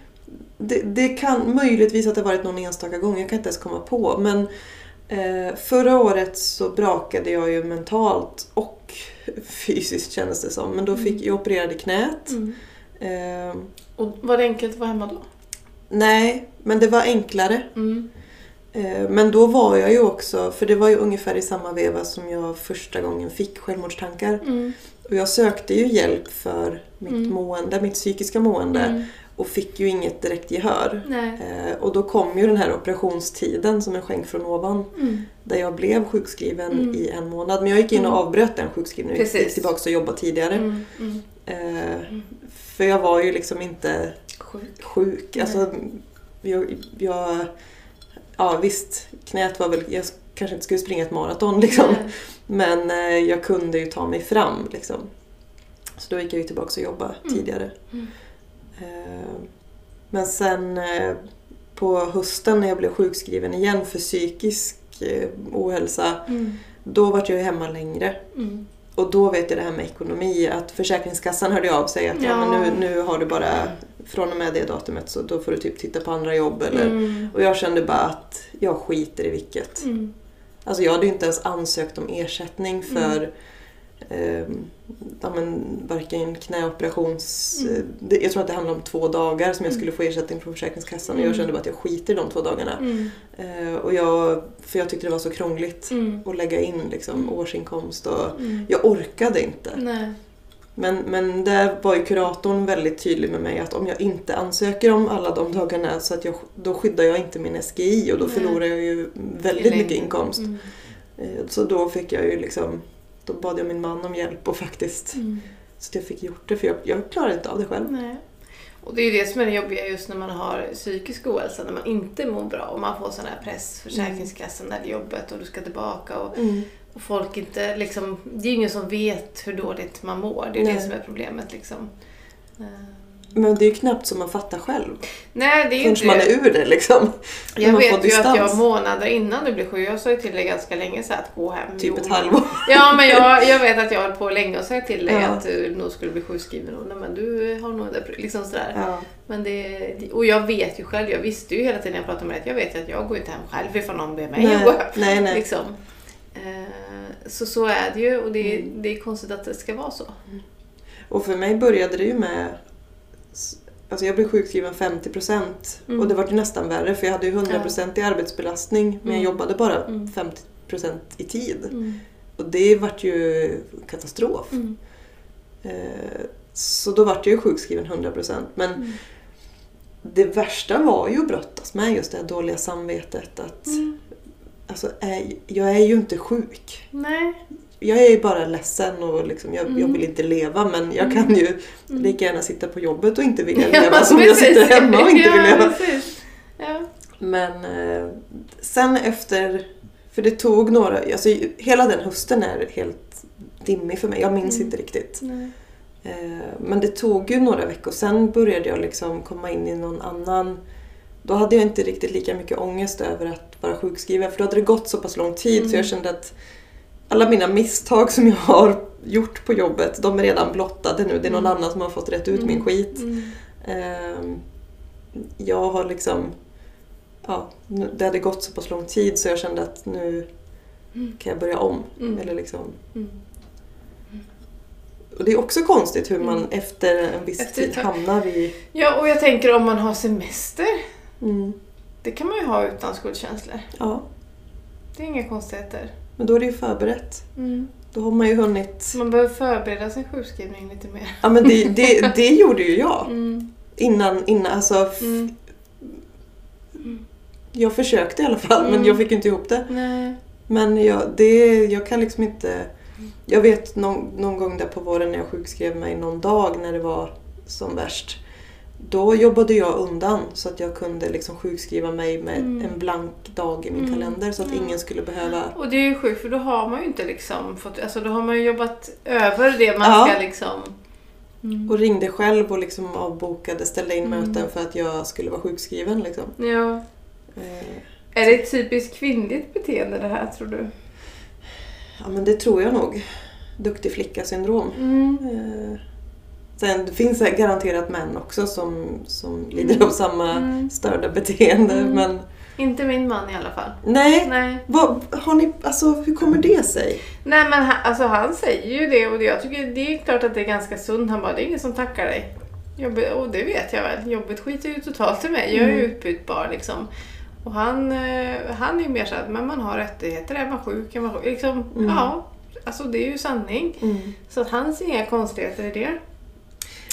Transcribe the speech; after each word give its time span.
Det, 0.57 0.81
det 0.81 1.07
kan 1.07 1.55
möjligtvis 1.55 2.07
att 2.07 2.15
det 2.15 2.21
varit 2.21 2.43
någon 2.43 2.57
enstaka 2.57 2.97
gång, 2.97 3.19
jag 3.19 3.29
kan 3.29 3.37
inte 3.37 3.49
ens 3.49 3.57
komma 3.57 3.79
på. 3.79 4.17
Men 4.17 4.47
förra 5.55 5.99
året 5.99 6.37
så 6.37 6.69
brakade 6.69 7.31
jag 7.31 7.51
ju 7.51 7.63
mentalt 7.63 8.47
och 8.53 8.93
fysiskt 9.45 10.11
kändes 10.11 10.41
det 10.41 10.49
som. 10.49 10.71
Men 10.71 10.85
då 10.85 10.95
fick 10.97 11.21
jag 11.21 11.35
opererade 11.35 11.73
knät. 11.73 12.29
Mm. 12.29 12.53
Eh, 12.99 13.55
Och 13.95 14.17
var 14.21 14.37
det 14.37 14.43
enkelt 14.43 14.73
att 14.73 14.79
vara 14.79 14.87
hemma 14.89 15.05
då? 15.07 15.21
nej, 15.89 16.49
men 16.63 16.79
det 16.79 16.87
var 16.87 17.01
enklare. 17.01 17.61
Mm. 17.75 18.09
Eh, 18.73 19.09
men 19.09 19.31
då 19.31 19.45
var 19.45 19.77
jag 19.77 19.91
ju 19.91 19.99
också, 19.99 20.51
för 20.51 20.65
det 20.65 20.75
var 20.75 20.89
ju 20.89 20.95
ungefär 20.95 21.35
i 21.35 21.41
samma 21.41 21.71
veva 21.73 22.03
som 22.05 22.29
jag 22.29 22.57
första 22.57 23.01
gången 23.01 23.29
fick 23.29 23.57
självmordstankar. 23.59 24.33
Mm. 24.33 24.73
Och 25.03 25.15
jag 25.15 25.29
sökte 25.29 25.73
ju 25.73 25.87
hjälp 25.87 26.27
för 26.27 26.81
mitt 26.97 27.11
Mm. 27.11 27.29
mående, 27.33 27.81
mitt 27.81 27.93
psykiska 27.93 28.39
mående. 28.39 29.05
Och 29.35 29.47
fick 29.47 29.79
ju 29.79 29.87
inget 29.87 30.21
direkt 30.21 30.51
gehör. 30.51 31.01
Eh, 31.41 31.73
och 31.83 31.93
då 31.93 32.03
kom 32.03 32.37
ju 32.39 32.47
den 32.47 32.57
här 32.57 32.73
operationstiden 32.73 33.81
som 33.81 33.95
en 33.95 34.01
skänk 34.01 34.27
från 34.27 34.45
ovan. 34.45 34.85
Mm. 34.97 35.21
Där 35.43 35.57
jag 35.57 35.75
blev 35.75 36.05
sjukskriven 36.09 36.71
Mm. 36.71 36.95
i 36.95 37.09
en 37.09 37.29
månad. 37.29 37.61
Men 37.61 37.71
jag 37.71 37.79
gick 37.79 37.91
in 37.91 37.99
och 38.05 38.11
Mm. 38.11 38.27
avbröt 38.27 38.55
den 38.55 38.69
sjukskrivningen 38.69 39.21
och 39.21 39.35
gick 39.35 39.53
tillbaka 39.53 39.79
och 39.85 39.91
jobbade 39.91 40.17
tidigare. 40.17 40.53
Mm. 40.55 40.85
Mm. 40.99 41.21
Eh, 41.45 42.01
för 42.55 42.83
jag 42.83 42.99
var 42.99 43.23
ju 43.23 43.31
liksom 43.31 43.61
inte 43.61 44.13
sjuk. 44.81 45.29
Nej. 45.35 45.41
Alltså, 45.41 45.71
jag, 46.41 46.75
jag, 46.97 47.37
ja 48.37 48.57
visst, 48.61 49.07
knät 49.25 49.59
var 49.59 49.69
väl, 49.69 49.83
jag 49.87 50.03
kanske 50.35 50.55
inte 50.55 50.63
skulle 50.65 50.79
springa 50.79 51.03
ett 51.03 51.11
maraton 51.11 51.59
liksom. 51.59 51.95
Men 52.47 52.91
eh, 52.91 53.17
jag 53.17 53.43
kunde 53.43 53.79
ju 53.79 53.85
ta 53.85 54.07
mig 54.07 54.19
fram 54.21 54.67
liksom. 54.71 54.97
Så 55.97 56.15
då 56.15 56.21
gick 56.21 56.33
jag 56.33 56.41
ju 56.41 56.47
tillbaka 56.47 56.71
och 56.81 56.83
jobbade 56.83 57.15
Mm. 57.23 57.35
tidigare. 57.35 57.71
Mm. 57.93 58.07
Eh, 58.81 59.41
men 60.09 60.25
sen 60.25 60.77
eh, 60.77 61.13
på 61.75 61.99
hösten 61.99 62.59
när 62.59 62.67
jag 62.67 62.77
blev 62.77 62.93
sjukskriven 62.93 63.53
igen 63.53 63.85
för 63.85 63.99
psykisk 63.99 64.75
eh, 65.01 65.29
ohälsa, 65.53 66.15
Mm. 66.27 66.53
då 66.83 67.05
var 67.11 67.25
jag 67.31 67.37
hemma 67.43 67.69
längre. 67.69 68.15
Mm. 68.35 68.67
Och 68.95 69.11
då 69.11 69.31
vet 69.31 69.49
jag 69.49 69.59
det 69.59 69.63
här 69.63 69.71
med 69.71 69.85
ekonomi, 69.85 70.47
att 70.47 70.71
Försäkringskassan 70.71 71.51
hörde 71.51 71.73
av 71.75 71.87
sig 71.87 72.09
att 72.09 72.21
ja. 72.23 72.29
Ja. 72.29 72.37
men 72.49 72.73
nu, 72.73 72.87
nu 72.87 73.01
har 73.01 73.17
du 73.17 73.25
bara, 73.25 73.51
från 74.05 74.31
och 74.31 74.37
med 74.37 74.53
det 74.53 74.65
datumet 74.67 75.09
så 75.09 75.21
då 75.21 75.39
får 75.39 75.51
du 75.51 75.57
typ 75.57 75.79
titta 75.79 75.99
på 75.99 76.11
andra 76.11 76.35
jobb. 76.35 76.63
Eller, 76.63 76.85
Mm. 76.85 77.27
Och 77.33 77.41
jag 77.43 77.55
kände 77.57 77.81
bara 77.81 77.97
att 77.97 78.41
jag 78.59 78.75
skiter 78.77 79.23
i 79.23 79.29
vilket. 79.29 79.83
Mm. 79.83 80.13
Alltså 80.63 80.83
jag 80.83 80.91
hade 80.91 81.05
ju 81.05 81.11
inte 81.13 81.25
ens 81.25 81.45
ansökt 81.45 81.97
om 81.97 82.09
ersättning 82.09 82.83
för 82.83 83.31
ehm, 84.13 84.57
ja, 85.21 85.31
men, 85.35 85.63
varken 85.87 86.35
knäoperations... 86.35 87.57
Mm. 87.61 87.75
eh, 87.75 87.81
Det, 87.99 88.17
jag 88.21 88.31
tror 88.31 88.41
att 88.41 88.47
det 88.47 88.53
handlade 88.53 88.77
om 88.77 88.83
två 88.83 89.07
dagar 89.07 89.53
som 89.53 89.65
jag 89.65 89.73
skulle 89.75 89.91
få 89.91 90.03
ersättning 90.03 90.39
från 90.39 90.53
Försäkringskassan 90.53 91.15
och 91.15 91.21
jag 91.21 91.25
Mm. 91.25 91.37
kände 91.37 91.53
bara 91.53 91.59
att 91.59 91.65
jag 91.65 91.75
skiter 91.75 92.13
i 92.13 92.15
de 92.15 92.29
två 92.29 92.41
dagarna. 92.41 92.77
Mm. 92.77 93.09
Eh, 93.37 93.75
och 93.75 93.93
jag, 93.93 94.43
för 94.61 94.79
jag 94.79 94.89
tyckte 94.89 95.07
det 95.07 95.11
var 95.11 95.19
så 95.19 95.29
krångligt 95.29 95.91
Mm. 95.91 96.19
att 96.25 96.35
lägga 96.37 96.61
in 96.61 96.81
liksom, 96.91 97.15
Mm. 97.15 97.29
årsinkomst 97.33 98.07
och 98.07 98.39
Mm. 98.39 98.65
jag 98.69 98.85
orkade 98.85 99.41
inte. 99.43 99.71
Nej. 99.75 100.13
Men, 100.75 100.97
men 101.07 101.43
där 101.43 101.75
var 101.81 101.95
ju 101.95 102.05
kuratorn 102.05 102.65
väldigt 102.65 102.97
tydlig 103.03 103.31
med 103.31 103.41
mig 103.41 103.59
att 103.59 103.73
om 103.73 103.87
jag 103.87 104.01
inte 104.01 104.35
ansöker 104.35 104.91
om 104.91 105.07
alla 105.09 105.35
de 105.35 105.53
dagarna 105.53 105.99
så 105.99 106.13
att 106.13 106.25
jag, 106.25 106.33
då 106.55 106.73
skyddar 106.73 107.03
jag 107.03 107.17
inte 107.17 107.39
min 107.39 107.61
SGI 107.61 108.11
och 108.13 108.19
då 108.19 108.25
Nej. 108.25 108.35
förlorar 108.35 108.65
jag 108.65 108.81
ju 108.81 109.09
väldigt 109.41 109.75
mycket 109.75 109.91
inkomst. 109.91 110.39
Mm. 110.39 110.57
Eh, 111.17 111.27
Så 111.49 111.63
då 111.63 111.89
fick 111.89 112.11
jag 112.11 112.23
ju 112.25 112.39
liksom, 112.39 112.81
då 113.25 113.33
bad 113.33 113.59
jag 113.59 113.67
min 113.67 113.81
man 113.81 114.05
om 114.05 114.15
hjälp 114.15 114.47
och 114.47 114.57
faktiskt, 114.57 115.13
Mm. 115.15 115.41
så 115.79 115.89
att 115.89 115.95
jag 115.95 116.03
fick 116.03 116.23
gjort 116.23 116.49
det 116.49 116.57
för 116.57 116.67
jag, 116.67 116.75
jag 116.83 117.11
klarade 117.11 117.33
inte 117.33 117.49
av 117.49 117.59
det 117.59 117.65
själv. 117.65 117.91
Nej. 117.91 118.15
Och 118.83 118.95
det 118.95 119.01
är 119.01 119.11
ju 119.11 119.17
det 119.19 119.25
som 119.27 119.41
är 119.41 119.45
det 119.45 119.51
jobbiga 119.51 119.87
just 119.87 120.09
när 120.09 120.15
man 120.15 120.29
har 120.29 120.69
psykisk 120.73 121.27
ohälsa, 121.27 121.63
när 121.63 121.71
man 121.71 121.85
inte 121.85 122.25
mår 122.25 122.43
bra 122.43 122.65
och 122.65 122.79
man 122.79 122.99
får 122.99 123.11
sån 123.11 123.25
här 123.25 123.41
press, 123.43 123.79
Försäkringskassan 123.83 124.71
eller 124.71 124.85
jobbet 124.91 125.31
och 125.31 125.39
du 125.39 125.45
ska 125.45 125.61
tillbaka 125.61 126.17
och, 126.19 126.37
och 126.93 127.01
folk 127.01 127.37
inte 127.37 127.77
liksom, 127.77 128.17
det 128.23 128.47
är 128.47 128.51
ju 128.51 128.55
ingen 128.57 128.69
som 128.69 128.89
vet 128.89 129.47
hur 129.47 129.53
dåligt 129.53 130.03
man 130.03 130.19
mår. 130.19 130.49
Det 130.53 130.59
är 130.59 130.61
ju 130.61 130.67
det 130.67 130.73
Nej. 130.73 130.81
som 130.83 130.91
är 130.91 131.03
problemet 131.05 131.51
liksom. 131.51 131.89
Men 133.35 133.55
det 133.55 133.65
är 133.65 133.69
ju 133.69 133.75
knappt 133.75 134.07
som 134.07 134.19
man 134.19 134.29
fattar 134.29 134.57
själv. 134.59 134.89
Nej, 135.33 135.67
det 135.69 135.75
är 135.75 135.79
Förrän 135.79 135.89
inte 135.95 136.05
man 136.05 136.15
är 136.15 136.29
ur 136.47 136.53
det 136.53 136.65
liksom. 136.65 137.11
Jag 137.55 137.71
vet 137.77 137.83
ju 137.83 137.87
att 137.95 138.03
jag 138.03 138.03
distans. 138.03 138.55
månader 138.55 139.05
innan 139.05 139.45
du 139.45 139.53
blev 139.53 139.69
sjuk, 139.69 139.89
jag 139.89 139.99
sa 139.99 140.09
ju 140.11 140.17
till 140.17 140.31
dig 140.31 140.43
ganska 140.45 140.75
länge 140.75 141.03
så 141.03 141.13
att 141.13 141.31
gå 141.35 141.51
hem. 141.51 141.77
Typ 141.79 141.97
ett 141.97 142.07
halvår. 142.07 142.41
Ja, 142.69 142.93
men 142.97 143.07
jag, 143.07 143.47
jag 143.47 143.59
vet 143.59 143.77
att 143.79 143.91
jag 143.91 144.01
höll 144.01 144.11
på 144.11 144.29
länge 144.29 144.59
och 144.59 144.65
sa 144.65 144.81
till 144.81 145.05
dig 145.05 145.15
Ja. 145.15 145.27
att 145.27 145.43
du 145.43 145.75
nog 145.77 145.91
skulle 145.91 146.11
bli 146.11 146.21
sjukskriven. 146.21 146.75
Och, 146.75 146.87
nej, 146.87 146.97
men 146.97 147.15
du 147.15 147.59
har 147.61 147.69
nog 147.69 147.87
det, 147.93 148.03
liksom 148.17 148.43
sådär. 148.45 148.73
Ja. 148.75 148.99
Men 149.27 149.43
det, 149.43 150.09
och 150.11 150.25
jag 150.25 150.47
vet 150.47 150.79
ju 150.79 150.83
själv, 150.83 151.09
jag 151.09 151.19
visste 151.19 151.55
ju 151.55 151.63
hela 151.63 151.77
tiden 151.77 151.91
när 151.91 151.99
jag 151.99 152.05
pratade 152.05 152.25
med 152.25 152.35
dig 152.35 152.41
att 152.41 152.47
jag 152.47 152.53
vet 152.55 152.75
ju 152.75 152.79
att 152.81 152.89
jag 152.89 153.07
går 153.07 153.17
inte 153.17 153.31
hem 153.31 153.39
själv 153.51 153.77
ifall 153.77 153.95
någon 153.97 154.15
ber 154.15 154.27
mig 154.27 154.55
att 154.55 154.63
gå 154.63 154.71
Nej, 154.71 154.79
hem. 154.79 154.87
nej, 154.95 155.21
nej. 155.21 155.35
Liksom. 155.35 155.65
Eh, 156.35 156.63
Så 157.27 157.45
så 157.45 157.65
är 157.65 157.91
det 157.93 157.99
ju 157.99 158.17
och 158.17 158.31
det, 158.31 158.55
Mm. 158.55 158.81
det 158.81 158.89
är 158.97 158.99
konstigt 158.99 159.31
att 159.31 159.45
det 159.45 159.53
ska 159.53 159.75
vara 159.75 159.91
så. 159.91 160.05
Och 161.09 161.25
för 161.25 161.35
mig 161.35 161.55
började 161.55 161.97
det 161.97 162.03
ju 162.03 162.13
med 162.13 162.47
Alltså 163.89 164.05
jag 164.05 164.15
blev 164.15 164.29
sjukskriven 164.29 164.73
50% 164.73 165.41
Mm. 165.87 165.99
och 165.99 166.07
det 166.07 166.15
var 166.15 166.27
ju 166.27 166.33
nästan 166.35 166.69
värre 166.69 166.95
för 166.95 167.05
jag 167.07 167.13
hade 167.13 167.25
ju 167.27 167.33
100% 167.33 167.97
i 167.99 168.01
arbetsbelastning 168.01 168.99
men 169.03 169.13
jag 169.13 169.21
Mm. 169.21 169.31
jobbade 169.31 169.55
bara 169.55 169.83
Mm. 169.85 170.07
50% 170.07 170.91
i 171.17 171.23
tid. 171.23 171.57
Mm. 171.71 171.93
Och 172.37 172.45
det 172.49 172.75
vart 172.75 173.03
ju 173.03 173.63
katastrof. 173.87 174.51
Mm. 174.51 174.77
Eh, 175.63 176.21
Så 176.53 176.91
då 176.91 177.03
vart 177.03 177.25
jag 177.25 177.31
ju 177.35 177.41
sjukskriven 177.41 177.85
100% 177.85 178.45
men 178.55 178.73
Mm. 178.73 178.91
det 180.01 180.23
värsta 180.25 180.83
var 180.83 181.09
ju 181.09 181.19
att 181.21 181.27
brottas 181.27 181.73
med 181.73 181.93
just 181.93 182.11
det 182.11 182.17
här 182.17 182.25
dåliga 182.25 182.57
samvetet 182.57 183.39
att 183.39 183.67
Mm. 183.67 183.97
alltså, 184.67 184.91
jag 185.47 185.69
är 185.69 185.85
ju 185.85 185.93
inte 185.93 186.17
sjuk. 186.17 186.87
Nej. 186.91 187.33
Jag 187.83 187.97
är 187.97 188.09
ju 188.09 188.21
bara 188.21 188.45
ledsen 188.45 189.03
och 189.03 189.27
liksom, 189.27 189.53
jag, 189.53 189.65
jag 189.65 189.77
Mm. 189.77 189.93
vill 189.93 190.03
inte 190.03 190.23
leva 190.23 190.65
men 190.65 190.91
jag 190.93 191.13
kan 191.13 191.35
ju 191.35 191.47
Mm. 191.47 192.01
lika 192.03 192.25
gärna 192.25 192.41
sitta 192.41 192.67
på 192.67 192.79
jobbet 192.79 193.17
och 193.17 193.23
inte 193.23 193.43
vilja 193.43 193.67
Ja, 193.73 193.81
leva 193.81 194.03
som 194.03 194.17
jag 194.19 194.27
precis. 194.27 194.47
sitter 194.47 194.65
hemma 194.65 195.03
och 195.03 195.09
inte 195.09 195.21
ja, 195.29 195.31
vill 195.33 195.41
leva. 195.43 195.73
Ja. 196.57 196.81
Men 197.19 197.51
eh, 197.65 198.09
sen 198.61 198.95
efter, 198.97 199.67
för 200.11 200.21
det 200.21 200.31
tog 200.31 200.71
några, 200.71 200.97
alltså 201.11 201.29
hela 201.57 201.87
den 201.87 201.99
hösten 201.99 202.43
är 202.43 202.67
helt 202.71 203.23
dimmig 203.65 203.99
för 203.99 204.07
mig, 204.07 204.21
jag 204.21 204.33
minns 204.33 204.55
Mm. 204.55 204.65
inte 204.67 204.77
riktigt. 204.77 205.21
Eh, 206.03 206.11
men 206.59 206.79
det 206.79 206.87
tog 206.87 207.31
ju 207.31 207.39
några 207.39 207.65
veckor, 207.65 207.91
sen 207.91 208.31
började 208.31 208.69
jag 208.69 208.79
liksom 208.79 209.21
komma 209.21 209.51
in 209.51 209.67
i 209.67 209.75
någon 209.75 210.01
annan 210.01 210.57
då 211.23 211.33
hade 211.33 211.55
jag 211.55 211.61
inte 211.63 211.83
riktigt 211.83 212.11
lika 212.11 212.35
mycket 212.35 212.57
ångest 212.57 213.01
över 213.01 213.25
att 213.25 213.55
vara 213.61 213.75
sjukskriven 213.75 214.31
för 214.31 214.37
då 214.37 214.43
hade 214.43 214.55
det 214.55 214.61
gått 214.61 214.89
så 214.89 214.97
pass 214.97 215.17
lång 215.17 215.33
tid 215.33 215.61
så 215.61 215.67
Mm. 215.67 215.75
jag 215.77 215.85
kände 215.85 216.09
att 216.09 216.33
alla 217.11 217.29
mina 217.29 217.47
misstag 217.47 218.11
som 218.11 218.27
jag 218.27 218.35
har 218.35 218.81
gjort 219.05 219.45
på 219.45 219.53
jobbet, 219.53 220.01
de 220.01 220.19
är 220.19 220.23
redan 220.23 220.51
blottade 220.51 221.03
nu. 221.03 221.19
Det 221.19 221.27
är 221.27 221.31
någon 221.31 221.45
Mm. 221.45 221.57
annan 221.57 221.71
som 221.71 221.81
har 221.81 221.89
fått 221.89 222.09
rätt 222.09 222.27
ut 222.27 222.39
min 222.41 222.49
Mm. 222.49 222.65
skit. 222.65 222.97
Mm. 222.99 223.23
Ehm, 223.65 224.35
jag 225.37 225.69
har 225.69 225.85
liksom... 225.85 226.17
Ja, 227.25 227.49
det 227.97 228.05
hade 228.05 228.19
gått 228.19 228.43
så 228.43 228.51
pass 228.51 228.69
lång 228.69 228.85
tid 228.85 229.19
så 229.19 229.27
jag 229.27 229.39
kände 229.39 229.61
att 229.61 229.85
nu 229.85 230.27
Mm. 230.95 231.13
kan 231.19 231.29
jag 231.31 231.39
börja 231.39 231.59
om. 231.59 231.83
Mm. 231.99 232.17
Eller 232.19 232.35
liksom. 232.35 232.59
Mm. 232.95 233.09
Och 235.17 235.23
det 235.25 235.31
är 235.31 235.39
också 235.39 235.61
konstigt 235.63 236.11
hur 236.11 236.19
man 236.19 236.47
efter 236.51 236.97
en 237.03 237.25
viss 237.25 237.39
Efter 237.39 237.61
tid 237.61 237.75
hamnar 237.77 238.25
i... 238.27 238.55
Ja, 238.71 238.99
och 238.99 239.07
jag 239.07 239.19
tänker 239.19 239.55
om 239.55 239.63
man 239.63 239.77
har 239.77 239.93
semester. 239.93 240.65
Det 242.03 242.11
kan 242.11 242.27
man 242.27 242.37
ju 242.37 242.45
ha 242.45 242.67
utan 242.67 242.95
skuldkänslor. 242.95 243.59
ja, 243.79 244.01
Det 244.97 245.03
är 245.03 245.07
inga 245.07 245.29
konstigheter. 245.29 245.91
Men 246.15 246.27
då 246.27 246.35
är 246.35 246.39
det 246.39 246.45
ju 246.45 246.53
förberett. 246.53 247.23
Mm. 247.37 247.67
Då 247.93 248.01
har 248.01 248.11
man 248.11 248.27
ju 248.27 248.35
hunnit... 248.35 248.93
Man 248.95 249.09
behöver 249.11 249.29
förbereda 249.29 249.89
sin 249.89 250.03
sjukskrivning 250.11 250.69
lite 250.69 250.87
mer. 250.87 251.07
Ja 251.21 251.29
men 251.29 251.43
det, 251.43 251.63
det, 251.63 252.11
det 252.15 252.27
gjorde 252.27 252.63
ju 252.63 252.77
jag. 252.77 253.05
Mm. 253.09 253.53
Innan, 253.75 254.23
innan 254.27 254.51
alltså... 254.51 254.89
Mm. 255.01 255.35
Jag 257.51 257.73
försökte 257.73 258.21
i 258.21 258.25
alla 258.25 258.37
fall 258.39 258.63
men 258.63 258.73
Mm. 258.73 258.87
jag 258.87 258.97
fick 258.97 259.11
inte 259.11 259.27
ihop 259.27 259.49
det. 259.49 259.65
Nej. 259.69 260.15
Men 260.47 260.83
jag, 260.83 261.01
det, 261.17 261.65
jag 261.65 261.85
kan 261.85 261.99
liksom 261.99 262.23
inte... 262.23 262.65
Jag 263.25 263.41
vet 263.41 263.75
någon, 263.75 264.09
någon 264.17 264.37
gång 264.37 264.57
där 264.57 264.65
på 264.65 264.79
våren 264.79 265.11
när 265.11 265.17
jag 265.17 265.27
sjukskrev 265.27 265.75
mig 265.75 265.95
någon 265.95 266.21
dag 266.21 266.57
när 266.61 266.73
det 266.73 266.79
var 266.79 267.13
som 267.45 267.75
värst. 267.75 268.17
Då 268.89 269.15
jobbade 269.15 269.53
jag 269.53 269.75
undan 269.79 270.19
så 270.33 270.49
att 270.49 270.59
jag 270.59 270.75
kunde 270.75 271.09
liksom 271.09 271.35
sjukskriva 271.35 271.91
mig 271.91 272.23
med 272.23 272.37
Mm. 272.37 272.65
en 272.73 272.79
blank 272.79 273.11
dag 273.35 273.65
i 273.65 273.71
min 273.71 273.79
Mm. 273.85 273.93
kalender 273.93 274.31
så 274.31 274.43
att 274.43 274.49
Ja. 274.55 274.61
ingen 274.65 274.79
skulle 274.79 275.01
behöva... 275.01 275.43
Och 275.55 275.69
det 275.69 275.75
är 275.77 275.89
ju 275.89 275.95
sjukt 275.95 276.21
för 276.21 276.29
då 276.29 276.37
har 276.37 276.69
man 276.69 276.79
ju 276.81 276.85
inte 276.85 277.05
liksom 277.05 277.57
fått, 277.57 277.79
alltså 277.79 277.99
då 277.99 278.09
har 278.09 278.21
man 278.21 278.35
ju 278.37 278.43
jobbat 278.43 278.89
över 279.05 279.55
det 279.57 279.77
man 279.79 279.91
Ja. 279.91 280.07
ska 280.11 280.19
liksom... 280.21 280.61
Mm. 281.43 281.71
Och 281.71 281.79
ringde 281.79 282.07
själv 282.07 282.51
och 282.51 282.59
liksom 282.59 282.95
avbokade, 282.95 283.65
ställde 283.65 283.95
in 283.95 284.05
Mm. 284.05 284.19
möten 284.19 284.49
för 284.53 284.59
att 284.61 284.75
jag 284.75 285.07
skulle 285.07 285.29
vara 285.29 285.41
sjukskriven. 285.41 285.99
Liksom. 285.99 286.23
Ja. 286.37 286.71
Eh, 287.35 288.21
Är 288.21 288.25
det 288.25 288.33
ett 288.43 288.51
typiskt 288.51 288.95
kvinnligt 288.95 289.53
beteende 289.53 289.97
det 289.97 290.07
här 290.07 290.25
tror 290.37 290.47
du? 290.47 290.67
Ja 291.99 292.09
men 292.09 292.25
det 292.25 292.33
tror 292.39 292.61
jag 292.61 292.73
nog. 292.73 293.05
Duktig 293.57 293.91
flicka-syndrom. 293.91 294.71
Mm. 294.77 295.17
Eh, 295.23 295.79
Sen 296.61 296.85
det 296.85 296.91
finns 296.91 297.19
det 297.19 297.31
garanterat 297.31 297.89
män 297.89 298.17
också 298.17 298.47
som, 298.47 298.99
som 299.07 299.49
lider 299.49 299.85
av 299.85 299.89
samma 299.89 300.31
Mm. 300.31 300.69
störda 300.69 301.09
beteende. 301.09 301.73
Mm. 301.73 301.89
Men 301.93 302.19
Inte 302.57 302.83
min 302.83 303.07
man 303.07 303.29
i 303.29 303.35
alla 303.35 303.49
fall. 303.51 303.71
nej, 303.85 304.25
Nej. 304.29 304.57
vad, 304.67 305.01
har 305.11 305.33
ni, 305.33 305.53
alltså, 305.61 305.91
hur 306.05 306.15
kommer 306.15 306.37
det 306.37 306.65
sig? 306.65 306.99
Nej 307.23 307.43
men 307.49 307.63
han, 307.63 307.75
alltså, 307.83 308.03
han 308.03 308.33
säger 308.35 308.81
ju 308.81 308.87
det 308.87 309.07
och 309.07 309.23
jag 309.23 309.41
tycker 309.41 309.65
det 309.75 309.93
är 309.93 309.97
klart 309.97 310.23
att 310.23 310.33
det 310.33 310.41
är 310.41 310.45
ganska 310.45 310.77
sunt. 310.77 311.11
Han 311.11 311.21
bara, 311.21 311.33
det 311.33 311.41
är 311.43 311.45
ingen 311.45 311.59
som 311.59 311.73
tackar 311.73 312.05
dig. 312.05 312.33
Jobbet, 312.77 313.13
och 313.13 313.29
det 313.31 313.43
vet 313.43 313.73
jag 313.73 313.81
väl. 313.81 314.11
Jobbet 314.11 314.39
skiter 314.39 314.69
ju 314.69 314.81
totalt 314.81 315.25
i 315.25 315.29
mig. 315.29 315.55
Jag 315.57 315.65
är 315.65 315.71
ju 315.71 315.79
Mm. 315.79 315.91
utbytbar 315.91 316.47
liksom. 316.51 316.87
Och 317.43 317.51
han, 317.51 317.91
eh, 317.91 318.35
han 318.59 318.79
är 318.79 318.83
ju 318.83 318.89
mer 318.89 319.05
såhär, 319.05 319.27
men 319.29 319.47
man 319.47 319.59
har 319.61 319.77
rättigheter. 319.77 320.35
Är 320.35 320.49
man 320.49 320.59
sjuk, 320.65 320.95
är 320.95 321.01
man 321.01 321.13
sjuk. 321.13 321.25
Liksom, 321.25 321.63
Mm. 321.75 321.87
Ja, 321.89 322.27
alltså 322.63 322.83
det 322.83 323.07
är 323.07 323.11
ju 323.11 323.17
sanning. 323.17 323.75
Så 324.29 324.41
att 324.41 324.49
han 324.49 324.73
ser 324.73 324.85
inga 324.85 325.05
konstigheter 325.05 325.63
i 325.63 325.71
det. 325.71 325.89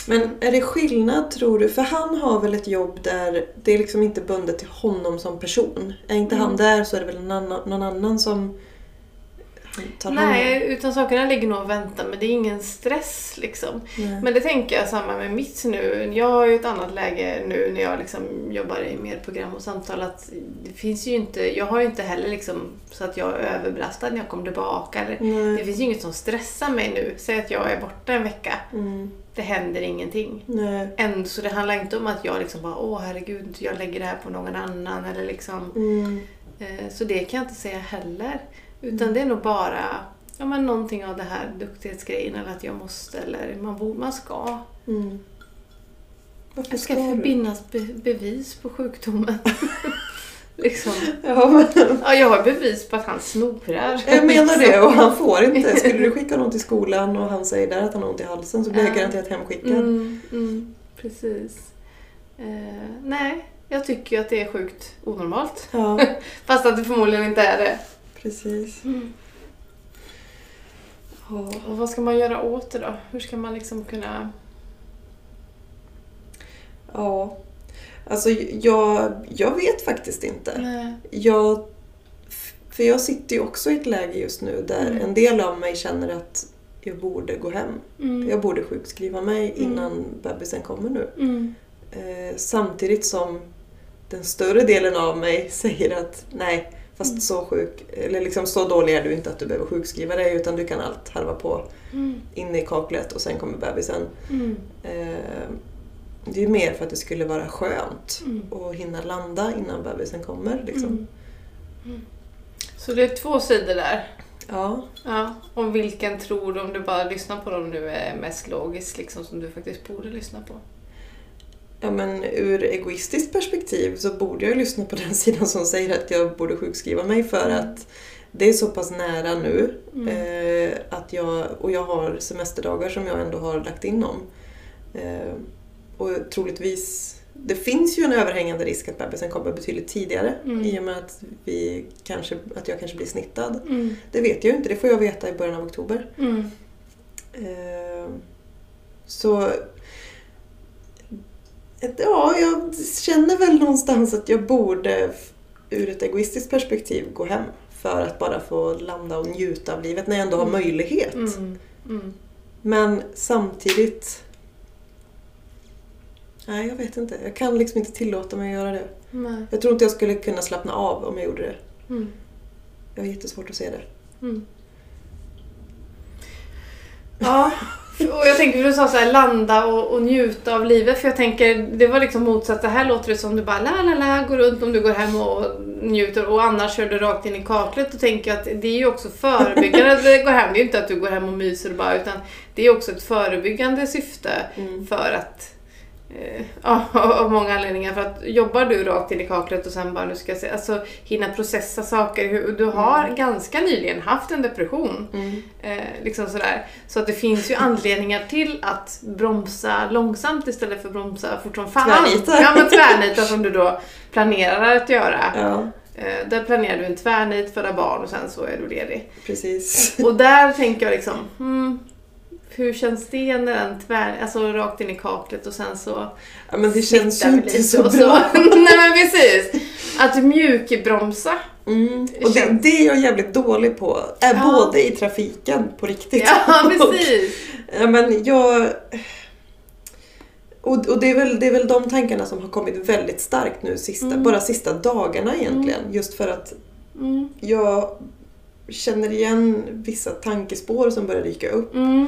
Men 0.08 0.30
är 0.40 0.52
det 0.52 0.60
skillnad 0.60 1.30
tror 1.30 1.58
du? 1.58 1.68
För 1.68 1.82
han 1.82 2.20
har 2.20 2.40
väl 2.40 2.54
ett 2.54 2.68
jobb 2.68 2.98
där 3.02 3.46
det 3.62 3.72
är 3.74 3.78
liksom 3.78 4.02
inte 4.02 4.20
bundet 4.20 4.58
till 4.58 4.68
honom 4.68 5.18
som 5.18 5.38
person. 5.38 5.92
Är 6.08 6.16
inte 6.16 6.36
han 6.36 6.44
Mm. 6.46 6.56
där 6.56 6.84
så 6.84 6.96
är 6.96 7.00
det 7.00 7.06
väl 7.06 7.20
någon 7.20 7.30
annan, 7.30 7.60
någon 7.68 7.82
annan 7.82 8.18
som 8.18 8.58
tar 9.98 10.10
hand 10.10 10.18
om 10.18 10.24
Nej, 10.30 10.64
utan 10.68 10.92
sakerna 10.94 11.24
ligger 11.24 11.48
nog 11.48 11.62
och 11.62 11.70
väntar 11.70 12.04
men 12.10 12.18
det 12.18 12.26
är 12.26 12.30
ingen 12.30 12.60
stress 12.60 13.34
liksom. 13.36 13.80
Nej. 13.98 14.20
Men 14.22 14.34
det 14.34 14.40
tänker 14.40 14.76
jag 14.76 14.88
samma 14.88 15.16
med 15.16 15.30
mitt 15.32 15.64
nu. 15.64 16.10
Jag 16.14 16.30
har 16.30 16.46
ju 16.46 16.54
ett 16.54 16.64
annat 16.64 16.94
läge 16.94 17.42
nu 17.46 17.70
när 17.74 17.80
jag 17.82 17.98
liksom 17.98 18.20
jobbar 18.50 18.80
i 18.80 18.96
mer 18.96 19.20
program 19.24 19.54
och 19.54 19.62
samtal. 19.62 20.02
Att 20.02 20.30
det 20.64 20.72
finns 20.72 21.06
ju 21.06 21.14
inte, 21.14 21.56
jag 21.58 21.66
har 21.66 21.80
ju 21.80 21.86
inte 21.86 22.02
heller 22.02 22.28
liksom 22.28 22.60
så 22.90 23.04
att 23.04 23.16
jag 23.16 23.28
är 23.28 23.60
överbelastad 23.60 24.10
när 24.10 24.16
jag 24.16 24.28
kommer 24.28 24.44
tillbaka. 24.44 24.98
Eller, 25.00 25.16
Det 25.18 25.52
Nej. 25.54 25.64
finns 25.64 25.78
ju 25.78 25.82
inget 25.84 26.02
som 26.02 26.12
stressar 26.12 26.70
mig 26.70 26.90
nu. 26.94 27.14
Säg 27.16 27.38
att 27.38 27.50
jag 27.50 27.72
är 27.72 27.80
borta 27.80 28.12
en 28.12 28.22
vecka. 28.22 28.52
Mm. 28.72 29.10
Det 29.38 29.42
händer 29.44 29.80
ingenting. 29.80 30.44
Nej. 30.46 30.88
Ändå, 30.96 31.28
så 31.28 31.42
det 31.42 31.48
handlar 31.48 31.74
inte 31.80 31.96
om 31.96 32.06
att 32.06 32.24
jag 32.24 32.38
liksom 32.38 32.62
bara 32.62 32.76
åh 32.76 33.00
herregud, 33.00 33.56
jag 33.58 33.78
lägger 33.78 34.00
det 34.00 34.06
här 34.06 34.18
på 34.22 34.30
någon 34.30 34.56
annan. 34.56 35.04
Eller 35.04 35.24
liksom, 35.26 35.72
Mm. 35.76 36.20
eh, 36.58 36.88
så 36.92 37.04
det 37.04 37.18
kan 37.18 37.38
jag 37.38 37.44
inte 37.44 37.60
säga 37.60 37.78
heller. 37.78 38.40
Utan 38.80 39.14
det 39.14 39.20
är 39.20 39.24
nog 39.26 39.42
bara 39.42 39.84
ja, 40.38 40.44
men 40.44 40.66
någonting 40.66 41.04
av 41.06 41.16
det 41.16 41.22
här 41.22 41.52
duktighetsgrejen 41.58 42.34
eller 42.34 42.50
att 42.50 42.64
jag 42.64 42.74
måste 42.74 43.18
eller 43.18 43.56
man, 43.60 43.76
borde, 43.76 43.98
man 43.98 44.12
ska. 44.12 44.58
Mm. 44.86 45.18
Varför 46.54 46.70
Jag 46.72 46.80
ska 46.80 46.94
ska 46.94 47.02
förbindas 47.14 47.70
be, 47.70 47.80
bevis 47.80 48.54
på 48.54 48.68
sjukdomen. 48.68 49.38
liksom. 50.58 50.92
Ja, 51.22 51.46
men, 51.48 51.98
Ja, 52.04 52.14
jag 52.14 52.28
har 52.30 52.42
bevis 52.42 52.88
på 52.88 52.96
att 52.96 53.04
han 53.04 53.20
snorar. 53.20 54.02
jag 54.06 54.26
menar 54.26 54.58
det 54.58 54.80
och 54.80 54.92
han 54.92 55.16
får 55.16 55.44
inte. 55.44 55.76
Skulle 55.76 55.98
du 55.98 56.10
skicka 56.10 56.36
någon 56.36 56.50
till 56.50 56.60
skolan 56.60 57.16
och 57.16 57.28
han 57.28 57.44
säger 57.44 57.66
där 57.66 57.82
att 57.82 57.94
han 57.94 58.02
har 58.02 58.10
ont 58.10 58.20
i 58.20 58.24
halsen 58.24 58.64
så 58.64 58.70
blir 58.70 58.82
jag 58.82 58.90
Ja. 58.90 58.94
garanterat 58.98 59.28
hemskickad. 59.28 59.70
Mm, 59.72 60.20
mm, 60.32 60.74
precis. 60.96 61.56
Eh, 62.38 62.44
nej, 63.04 63.44
jag 63.68 63.84
tycker 63.84 64.16
ju 64.16 64.22
att 64.22 64.28
det 64.28 64.40
är 64.42 64.52
sjukt 64.52 64.94
onormalt. 65.04 65.68
Ja, 65.70 66.00
Fast 66.46 66.66
att 66.66 66.76
det 66.76 66.84
förmodligen 66.84 67.24
inte 67.24 67.42
är 67.42 67.58
det. 67.58 67.78
precis. 68.22 68.82
Ja. 71.30 71.52
Och 71.68 71.78
vad 71.78 71.90
ska 71.90 72.00
man 72.00 72.18
göra 72.18 72.42
åt 72.42 72.70
det 72.70 72.78
då? 72.78 72.94
Hur 73.10 73.20
ska 73.20 73.36
man 73.36 73.54
liksom 73.54 73.84
kunna... 73.84 74.30
Ja. 76.92 77.36
Alltså 78.08 78.30
jag, 78.60 79.12
jag 79.28 79.56
vet 79.56 79.82
faktiskt 79.82 80.24
inte. 80.24 80.58
Nej. 80.60 80.92
Jag, 81.10 81.64
för 82.70 82.82
jag 82.82 83.00
sitter 83.00 83.36
ju 83.36 83.40
också 83.42 83.70
i 83.70 83.76
ett 83.76 83.86
läge 83.86 84.18
just 84.18 84.42
nu 84.42 84.64
där 84.68 84.86
Mm. 84.86 84.98
en 85.02 85.14
del 85.14 85.40
av 85.40 85.58
mig 85.58 85.76
känner 85.76 86.08
att 86.08 86.46
jag 86.80 86.96
borde 86.98 87.36
gå 87.36 87.50
hem. 87.50 87.72
Mm. 88.00 88.28
Jag 88.28 88.40
borde 88.40 88.62
sjukskriva 88.62 89.20
mig 89.22 89.52
Mm. 89.56 89.72
innan 89.72 90.04
bebisen 90.22 90.62
kommer 90.62 90.90
nu. 90.90 91.08
Mm. 91.18 91.54
Eh, 91.92 92.36
samtidigt 92.36 93.04
som 93.06 93.40
den 94.10 94.24
större 94.24 94.60
delen 94.62 94.96
av 94.96 95.18
mig 95.18 95.48
säger 95.52 95.96
att 96.00 96.24
nej, 96.30 96.72
fast 96.96 97.10
Mm. 97.10 97.20
så 97.20 97.44
sjuk, 97.44 97.84
eller 97.92 98.20
liksom 98.20 98.46
så 98.46 98.68
dålig 98.68 98.94
är 98.94 99.04
du 99.04 99.12
inte 99.12 99.30
att 99.30 99.38
du 99.38 99.46
behöver 99.46 99.66
sjukskriva 99.66 100.16
dig 100.16 100.36
utan 100.36 100.56
du 100.56 100.66
kan 100.66 100.80
allt 100.80 101.08
harva 101.08 101.34
på 101.34 101.64
Mm. 101.92 102.20
inne 102.34 102.62
i 102.62 102.66
kaklet 102.66 103.12
och 103.12 103.20
sen 103.20 103.38
kommer 103.38 103.58
bebisen. 103.58 104.02
Mm. 104.30 104.56
Eh, 104.82 105.48
det 106.32 106.44
är 106.44 106.48
mer 106.48 106.72
för 106.72 106.84
att 106.84 106.90
det 106.90 106.96
skulle 106.96 107.24
vara 107.24 107.48
skönt 107.48 108.22
Mm. 108.26 108.42
att 108.52 108.74
hinna 108.74 109.02
landa 109.02 109.52
innan 109.58 109.82
bebisen 109.82 110.22
kommer. 110.22 110.62
Liksom. 110.66 110.84
Mm. 110.88 111.06
Mm. 111.84 112.00
Så 112.76 112.94
det 112.94 113.02
är 113.02 113.16
två 113.16 113.40
sidor 113.40 113.74
där. 113.74 114.06
Ja. 114.48 114.84
Ja. 115.04 115.34
Och 115.54 115.76
vilken 115.76 116.18
tror 116.18 116.52
du, 116.52 116.60
om 116.60 116.72
du 116.72 116.80
bara 116.80 117.04
lyssnar 117.04 117.36
på 117.40 117.50
dem 117.50 117.70
nu, 117.70 117.88
är 117.88 118.16
mest 118.20 118.48
logisk 118.48 118.98
liksom 118.98 119.24
som 119.24 119.40
du 119.40 119.50
faktiskt 119.50 119.88
borde 119.88 120.08
lyssna 120.08 120.38
på? 120.48 120.54
ja, 121.80 121.90
men 121.90 122.24
ur 122.24 122.64
egoistiskt 122.64 123.32
perspektiv 123.32 123.96
så 123.96 124.14
borde 124.14 124.46
jag 124.46 124.56
lyssna 124.56 124.84
på 124.84 124.96
den 125.06 125.14
sidan 125.14 125.46
som 125.46 125.64
säger 125.64 125.98
att 126.04 126.10
jag 126.10 126.36
borde 126.36 126.56
sjukskriva 126.56 127.04
mig 127.04 127.22
för 127.24 127.50
Mm. 127.50 127.58
att 127.58 127.86
det 128.32 128.48
är 128.48 128.52
så 128.52 128.66
pass 128.66 128.90
nära 128.90 129.34
nu 129.34 129.74
Mm. 129.94 130.08
eh, 130.08 130.78
att 130.90 131.12
jag, 131.12 131.46
och 131.60 131.70
jag 131.70 131.84
har 131.84 132.16
semesterdagar 132.18 132.88
som 132.88 133.06
jag 133.06 133.20
ändå 133.20 133.38
har 133.38 133.60
lagt 133.64 133.84
in 133.84 134.04
om. 134.04 134.16
Eh, 134.94 135.32
och 135.98 136.10
troligtvis, 136.30 137.14
det 137.32 137.54
finns 137.54 137.98
ju 137.98 138.02
en 138.04 138.12
överhängande 138.12 138.64
risk 138.64 138.88
att 138.88 138.98
bebisen 138.98 139.30
kommer 139.30 139.52
betydligt 139.52 139.88
tidigare 139.88 140.34
Mm. 140.44 140.64
i 140.64 140.78
och 140.78 140.82
med 140.82 140.98
att, 140.98 141.20
vi 141.44 141.84
kanske, 142.04 142.38
att 142.56 142.68
jag 142.68 142.78
kanske 142.78 142.96
blir 142.96 143.06
snittad. 143.06 143.60
Mm. 143.68 143.94
Det 144.12 144.20
vet 144.20 144.44
jag 144.44 144.50
ju 144.52 144.56
inte, 144.56 144.68
det 144.68 144.76
får 144.76 144.90
jag 144.90 144.98
veta 144.98 145.28
i 145.28 145.32
början 145.32 145.54
av 145.54 145.64
oktober. 145.64 146.10
Mm. 146.18 146.44
Eh, 147.32 148.10
så... 149.06 149.50
Ja, 151.98 152.34
jag 152.38 152.74
känner 153.02 153.38
väl 153.38 153.58
någonstans 153.58 154.14
att 154.14 154.28
jag 154.28 154.46
borde 154.46 155.10
ur 155.70 155.88
ett 155.88 156.02
egoistiskt 156.02 156.50
perspektiv 156.50 157.12
gå 157.12 157.24
hem 157.24 157.42
för 157.70 158.00
att 158.02 158.18
bara 158.18 158.40
få 158.40 158.74
landa 158.74 159.18
och 159.18 159.26
njuta 159.26 159.74
av 159.74 159.82
livet 159.82 160.06
när 160.06 160.16
jag 160.16 160.24
ändå 160.24 160.36
har 160.36 160.46
Mm. 160.46 160.52
möjlighet. 160.62 161.14
Mm. 161.14 161.58
Mm. 161.88 162.14
Men 162.62 163.02
samtidigt... 163.14 164.22
Nej, 166.48 166.68
jag 166.68 166.76
vet 166.76 166.96
inte. 166.96 167.18
Jag 167.24 167.36
kan 167.36 167.58
liksom 167.58 167.78
inte 167.78 167.92
tillåta 167.92 168.36
mig 168.36 168.54
att 168.54 168.60
göra 168.60 168.72
det. 168.72 168.84
Nej. 169.10 169.46
Jag 169.50 169.60
tror 169.60 169.72
inte 169.72 169.84
jag 169.84 169.92
skulle 169.92 170.14
kunna 170.14 170.42
slappna 170.42 170.72
av 170.72 171.04
om 171.04 171.18
jag 171.18 171.26
gjorde 171.26 171.42
det. 171.42 171.54
Mm. 171.94 172.08
Jag 172.94 173.02
har 173.02 173.08
jättesvårt 173.08 173.50
att 173.50 173.56
se 173.56 173.70
det. 173.70 173.80
Mm. 174.26 174.46
Ja, 177.18 177.50
och 177.98 178.26
jag 178.26 178.36
tänker 178.36 178.58
för 178.58 178.68
du 178.68 178.72
sa 178.74 178.88
så 178.88 178.96
här, 178.96 179.12
landa 179.12 179.66
och, 179.66 179.94
och 179.94 180.02
njuta 180.02 180.54
av 180.54 180.64
livet. 180.64 180.98
För 180.98 181.08
jag 181.08 181.16
tänker, 181.16 181.68
det 181.72 181.86
var 181.86 182.00
liksom 182.00 182.22
motsatt. 182.22 182.62
Det 182.62 182.68
här 182.68 182.84
låter 182.84 183.08
det 183.08 183.18
som 183.18 183.36
du 183.36 183.42
bara 183.42 183.60
la 183.60 183.82
la 183.82 183.94
la, 183.94 184.24
går 184.28 184.36
runt 184.36 184.62
om 184.62 184.72
du 184.72 184.80
går 184.80 184.92
hem 184.92 185.16
och 185.16 185.44
njuter 185.82 186.26
och 186.26 186.44
annars 186.44 186.76
kör 186.76 186.86
du 186.86 186.98
rakt 186.98 187.26
in 187.26 187.36
i 187.36 187.44
kaklet. 187.44 187.92
Då 187.92 187.98
tänker 187.98 188.32
att 188.32 188.44
det 188.44 188.68
är 188.68 188.78
ju 188.78 188.86
också 188.86 189.08
förebyggande 189.08 189.92
att 189.92 190.24
går 190.24 190.30
hem. 190.30 190.52
Det 190.52 190.58
är 190.58 190.60
ju 190.60 190.64
inte 190.64 190.78
att 190.78 190.88
du 190.88 191.00
går 191.00 191.08
hem 191.08 191.24
och 191.24 191.38
myser 191.38 191.70
bara 191.70 192.00
utan 192.00 192.18
det 192.54 192.66
är 192.66 192.76
också 192.76 192.92
ett 192.92 193.02
förebyggande 193.02 193.86
syfte 193.86 194.30
Mm. 194.56 194.86
för 194.86 195.12
att 195.12 195.57
Ja, 196.62 196.84
av 196.92 197.32
många 197.32 197.54
anledningar. 197.54 197.94
För 197.94 198.00
att 198.00 198.18
jobbar 198.24 198.64
du 198.64 198.84
rakt 198.84 199.12
in 199.12 199.20
i 199.20 199.26
kaklet 199.26 199.66
och 199.66 199.72
sen 199.72 199.94
bara 199.94 200.04
nu 200.04 200.16
ska 200.16 200.32
jag 200.32 200.40
se, 200.40 200.50
alltså 200.50 200.84
hinna 201.04 201.28
processa 201.28 201.82
saker. 201.82 202.54
Du 202.58 202.64
har 202.64 203.08
ganska 203.16 203.60
nyligen 203.60 204.02
haft 204.02 204.30
en 204.30 204.42
depression. 204.42 205.08
Mm. 205.12 205.42
Eh, 205.62 205.84
liksom 206.02 206.26
sådär. 206.26 206.66
Så 206.86 207.00
att 207.00 207.06
det 207.06 207.12
finns 207.12 207.50
ju 207.50 207.54
anledningar 207.54 208.24
till 208.28 208.58
att 208.62 209.00
bromsa 209.02 209.90
långsamt 209.90 210.48
istället 210.48 210.82
för 210.82 210.88
bromsa 210.90 211.28
fort 211.44 211.56
som 211.56 211.70
fan. 211.70 211.90
Tvärnita. 211.90 212.42
Ja 212.42 212.52
men 212.54 212.68
tvärnita 212.68 213.22
som 213.22 213.42
du 213.42 213.50
då 213.50 213.80
planerar 214.12 214.76
att 214.76 214.88
göra. 214.88 215.24
Ja, 215.34 215.66
Eh, 216.00 216.28
där 216.28 216.44
planerar 216.44 216.78
du 216.78 216.84
en 216.84 216.96
tvärnit, 216.96 217.54
föda 217.54 217.72
barn 217.72 218.02
och 218.02 218.08
sen 218.08 218.30
så 218.30 218.44
är 218.44 218.56
du 218.56 218.68
ledig. 218.68 219.10
precis. 219.26 219.96
Och 220.04 220.14
där 220.14 220.52
tänker 220.52 220.86
jag 220.86 220.90
liksom, 220.90 221.14
hmm, 221.38 221.78
hur 222.58 222.72
känns 222.72 223.06
det 223.08 223.38
när 223.38 223.54
den 223.54 223.80
tvär, 223.86 224.18
alltså 224.22 224.52
rakt 224.52 224.80
in 224.80 224.90
i 224.90 224.94
kaklet 224.94 225.46
och 225.46 225.52
sen 225.52 225.78
så 225.78 226.06
Ja, 226.50 226.56
men 226.58 226.72
det 226.72 226.82
känns 226.82 227.24
ju 227.24 227.28
inte 227.28 227.62
så 227.62 227.84
och 227.84 227.92
bra. 227.92 228.22
Nej 228.34 228.76
men 228.76 228.92
precis! 228.92 229.62
Att 229.98 230.24
mjukbromsa. 230.24 231.32
Mm. 231.66 232.08
Och 232.24 232.32
det, 232.32 232.58
det 232.62 232.68
är 232.68 232.86
jag 232.86 233.00
jävligt 233.00 233.34
dålig 233.34 233.76
på. 233.78 234.00
Är 234.20 234.34
Ja. 234.34 234.52
Både 234.66 234.86
i 234.86 234.90
trafiken 234.90 235.64
på 235.80 235.86
riktigt. 235.86 236.24
Ja 236.26 236.70
precis! 236.78 237.36
ja, 237.80 237.86
men 237.86 238.24
jag... 238.24 238.66
Och, 240.60 240.88
och 240.88 241.00
det, 241.00 241.10
är 241.10 241.14
väl, 241.14 241.40
det 241.40 241.46
är 241.46 241.52
väl 241.52 241.66
de 241.68 241.90
tankarna 241.90 242.26
som 242.26 242.42
har 242.42 242.48
kommit 242.48 242.88
väldigt 242.88 243.20
starkt 243.20 243.62
nu 243.62 243.78
sista, 243.78 244.06
Mm. 244.06 244.22
bara 244.22 244.40
sista 244.40 244.72
dagarna 244.72 245.36
egentligen. 245.36 245.80
Just 245.90 246.14
för 246.14 246.28
att 246.28 246.52
Mm. 246.98 247.28
jag 247.40 247.90
känner 248.68 249.10
igen 249.12 249.64
vissa 249.70 250.10
tankespår 250.10 250.90
som 250.90 251.06
börjar 251.06 251.22
dyka 251.22 251.50
upp. 251.50 251.74
Mm. 251.74 252.06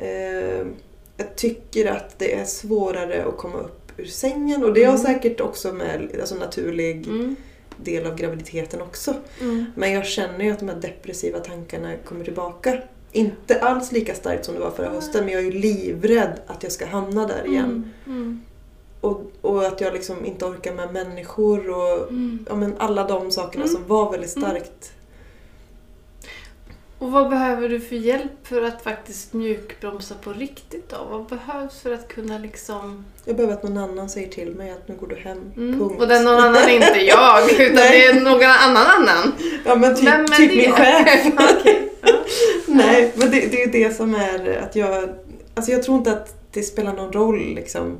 Eh, 0.00 0.66
jag 1.16 1.36
tycker 1.36 1.86
att 1.92 2.18
det 2.18 2.34
är 2.34 2.44
svårare 2.44 3.24
att 3.24 3.36
komma 3.36 3.58
upp 3.58 3.92
ur 3.96 4.04
sängen 4.04 4.64
och 4.64 4.72
det 4.72 4.84
har 4.84 4.94
Mm. 4.94 5.04
säkert 5.06 5.40
också 5.40 5.72
med 5.72 6.08
alltså 6.20 6.34
naturlig 6.34 7.06
Mm. 7.06 7.36
del 7.76 8.06
av 8.06 8.16
graviditeten 8.16 8.80
också. 8.82 9.14
Mm. 9.40 9.64
Men 9.74 9.92
jag 9.92 10.06
känner 10.06 10.44
ju 10.44 10.50
att 10.50 10.58
de 10.58 10.68
här 10.68 10.76
depressiva 10.80 11.38
tankarna 11.38 11.92
kommer 12.04 12.24
tillbaka. 12.24 12.82
Inte 13.12 13.60
alls 13.60 13.92
lika 13.92 14.14
starkt 14.14 14.44
som 14.44 14.54
det 14.54 14.60
var 14.60 14.70
förra 14.70 14.90
hösten 14.90 15.24
men 15.24 15.34
jag 15.34 15.46
är 15.46 15.52
livrädd 15.52 16.32
att 16.46 16.62
jag 16.62 16.72
ska 16.72 16.86
hamna 16.86 17.26
där 17.26 17.46
igen. 17.46 17.64
Mm. 18.06 18.18
Mm. 18.22 18.40
Och, 19.00 19.22
och 19.40 19.66
att 19.66 19.80
jag 19.80 19.92
liksom 19.94 20.24
inte 20.24 20.44
orkar 20.44 20.74
med 20.74 20.92
människor 20.92 21.70
och 21.70 22.08
Mm. 22.08 22.46
ja, 22.48 22.54
men 22.56 22.74
alla 22.78 23.04
de 23.08 23.30
sakerna 23.30 23.64
Mm. 23.64 23.74
som 23.76 23.86
var 23.86 24.10
väldigt 24.10 24.30
starkt. 24.30 24.92
Och 27.00 27.10
vad 27.10 27.30
behöver 27.30 27.68
du 27.68 27.80
för 27.80 27.96
hjälp 27.96 28.46
för 28.46 28.62
att 28.62 28.82
faktiskt 28.82 29.32
mjukbromsa 29.32 30.14
på 30.22 30.32
riktigt 30.32 30.88
då? 30.90 30.96
Vad 31.10 31.26
behövs 31.26 31.80
för 31.80 31.92
att 31.92 32.08
kunna 32.08 32.38
liksom... 32.38 33.04
Jag 33.24 33.36
behöver 33.36 33.54
att 33.54 33.62
någon 33.62 33.78
annan 33.78 34.08
säger 34.08 34.28
till 34.28 34.54
mig 34.54 34.70
att 34.70 34.88
nu 34.88 34.94
går 34.94 35.06
du 35.06 35.16
hem. 35.16 35.52
Mm. 35.56 35.78
Punkt. 35.78 36.00
Och 36.00 36.08
den 36.08 36.24
någon 36.24 36.40
annan 36.40 36.56
är 36.56 36.74
inte 36.74 37.00
jag, 37.00 37.52
utan 37.52 37.76
det 37.76 38.06
är 38.06 38.20
någon 38.20 38.42
annan 38.42 38.86
annan. 38.86 39.32
Ja 39.64 39.76
men 39.76 39.96
typ, 39.96 40.04
Vem 40.04 40.24
är 40.24 40.26
typ 40.26 40.56
min 40.56 40.72
chef. 40.72 41.26
Okej. 41.58 41.92
Ja. 42.00 42.12
Nej, 42.66 43.12
men 43.14 43.30
det, 43.30 43.46
det 43.46 43.62
är 43.62 43.72
det 43.72 43.96
som 43.96 44.14
är 44.14 44.56
att 44.56 44.76
jag... 44.76 45.08
Alltså 45.54 45.72
jag 45.72 45.82
tror 45.82 45.98
inte 45.98 46.12
att 46.12 46.52
det 46.52 46.62
spelar 46.62 46.92
någon 46.92 47.12
roll 47.12 47.54
liksom 47.54 47.98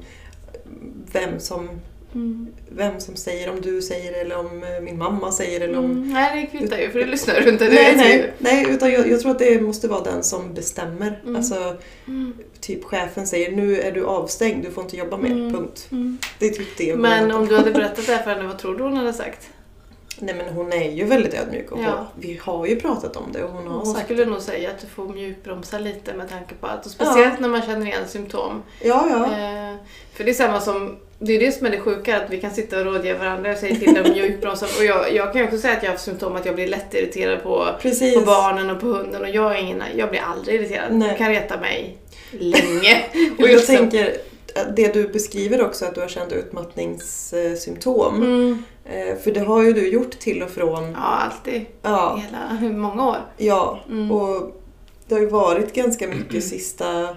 vem 1.12 1.40
som, 1.40 1.68
Mm. 2.14 2.46
vem 2.68 3.00
som 3.00 3.16
säger, 3.16 3.50
om 3.50 3.60
du 3.60 3.82
säger 3.82 4.12
eller 4.20 4.36
om 4.38 4.62
eh, 4.62 4.80
min 4.82 4.98
mamma 4.98 5.32
säger 5.32 5.60
eller 5.60 5.78
om... 5.78 5.84
Mm. 5.84 6.12
Nej, 6.12 6.40
det 6.52 6.58
kvittar 6.58 6.78
ju 6.78 6.90
för 6.90 6.98
det 6.98 7.06
lyssnar 7.06 7.40
du 7.40 7.48
inte. 7.50 7.64
Det 7.64 7.70
Nej, 7.74 7.94
vi 7.96 8.12
ju. 8.12 8.18
nej, 8.18 8.32
nej, 8.38 8.66
utan 8.70 8.90
jag, 8.92 9.08
jag 9.10 9.20
tror 9.20 9.30
att 9.30 9.38
det 9.38 9.60
måste 9.60 9.88
vara 9.88 10.02
den 10.02 10.22
som 10.22 10.54
bestämmer. 10.54 11.20
Mm. 11.22 11.36
Alltså, 11.36 11.76
Mm. 12.06 12.34
typ 12.60 12.84
chefen 12.84 13.26
säger 13.26 13.52
nu 13.52 13.80
är 13.80 13.92
du 13.92 14.04
avstängd, 14.06 14.64
du 14.64 14.70
får 14.70 14.84
inte 14.84 14.96
jobba 14.96 15.16
mer, 15.16 15.30
Mm. 15.30 15.52
punkt. 15.52 15.88
Mm. 15.92 16.18
Det 16.38 16.46
är 16.46 16.50
typ 16.50 16.76
det 16.78 16.96
Men 16.96 17.30
om 17.30 17.46
du 17.46 17.56
hade 17.56 17.70
berättat 17.70 18.06
det 18.06 18.12
här 18.12 18.22
för 18.22 18.30
henne, 18.30 18.46
vad 18.46 18.58
tror 18.58 18.76
du 18.76 18.82
hon 18.84 18.96
hade 18.96 19.12
sagt? 19.12 19.48
Nej 20.22 20.34
men 20.34 20.54
hon 20.54 20.72
är 20.72 20.90
ju 20.90 21.04
väldigt 21.04 21.34
ödmjuk 21.34 21.72
och 21.72 21.78
Ja. 21.82 21.90
hon, 21.96 22.06
vi 22.20 22.40
har 22.42 22.66
ju 22.66 22.76
pratat 22.80 23.16
om 23.16 23.24
det 23.32 23.44
och 23.44 23.50
hon 23.50 23.66
har 23.66 23.76
Hon 23.76 23.86
sagt 23.86 24.04
skulle 24.04 24.24
nog 24.24 24.40
säga 24.40 24.70
att 24.70 24.80
du 24.80 24.86
får 24.86 25.08
mjukbromsa 25.08 25.78
lite 25.78 26.14
med 26.14 26.28
tanke 26.28 26.54
på 26.54 26.66
att, 26.66 26.86
och 26.86 26.92
speciellt 26.92 27.40
när 27.40 27.48
man 27.48 27.62
känner 27.62 27.86
igen 27.86 28.08
symptom. 28.08 28.62
Ja, 28.82 29.06
ja. 29.10 29.24
Eh, 29.24 29.76
för 30.12 30.24
det 30.24 30.30
är 30.30 30.34
samma 30.34 30.60
som, 30.60 30.96
det 31.22 31.32
är 31.32 31.40
det 31.40 31.52
som 31.52 31.66
är 31.66 31.70
det 31.70 31.80
sjuka, 31.80 32.16
att 32.16 32.30
vi 32.30 32.40
kan 32.40 32.50
sitta 32.50 32.78
och 32.78 32.84
rådge 32.84 33.14
varandra 33.14 33.52
och 33.52 33.58
säga 33.58 33.76
till 33.76 33.94
dem 33.94 34.12
mjukbromsa. 34.12 34.66
Och 34.78 34.84
jag, 34.84 35.14
jag 35.14 35.32
kan 35.32 35.40
ju 35.40 35.46
också 35.46 35.58
säga 35.58 35.76
att 35.76 35.82
jag 35.82 35.90
har 35.90 35.98
symptom 35.98 36.36
att 36.36 36.46
jag 36.46 36.54
blir 36.54 36.66
lättirriterad 36.66 37.42
på, 37.42 37.66
Precis. 37.80 38.14
på 38.14 38.20
barnen 38.20 38.70
och 38.70 38.80
på 38.80 38.86
hunden 38.86 39.22
och 39.22 39.28
jag 39.28 39.52
är 39.58 39.62
ingen, 39.62 39.82
jag 39.96 40.10
blir 40.10 40.20
aldrig 40.20 40.60
irriterad. 40.60 40.92
Nej. 40.94 41.10
Du 41.10 41.16
kan 41.16 41.28
reta 41.28 41.60
mig 41.60 41.96
länge. 42.30 43.04
Och 43.38 43.44
jag 43.44 43.50
liksom. 43.50 43.76
tänker, 43.76 44.16
att 44.54 44.76
det 44.76 44.94
du 44.94 45.08
beskriver 45.08 45.62
också 45.62 45.84
att 45.84 45.94
du 45.94 46.00
har 46.00 46.08
känt 46.08 46.32
utmattningssymptom. 46.32 48.16
Mm. 48.22 48.62
Eh, 48.84 49.16
För 49.16 49.30
det 49.30 49.40
har 49.40 49.62
ju 49.62 49.72
du 49.72 49.88
gjort 49.88 50.10
till 50.18 50.42
och 50.42 50.50
från. 50.50 50.90
Ja, 50.92 50.98
alltid. 50.98 51.64
Ja, 51.82 52.20
Hela, 52.26 52.56
hur 52.60 52.72
många 52.72 53.08
år? 53.08 53.16
ja. 53.36 53.80
Mm. 53.88 54.10
Och 54.12 54.56
det 55.08 55.14
har 55.14 55.22
ju 55.22 55.28
varit 55.28 55.72
ganska 55.74 56.08
mycket 56.08 56.44
sista, 56.44 57.16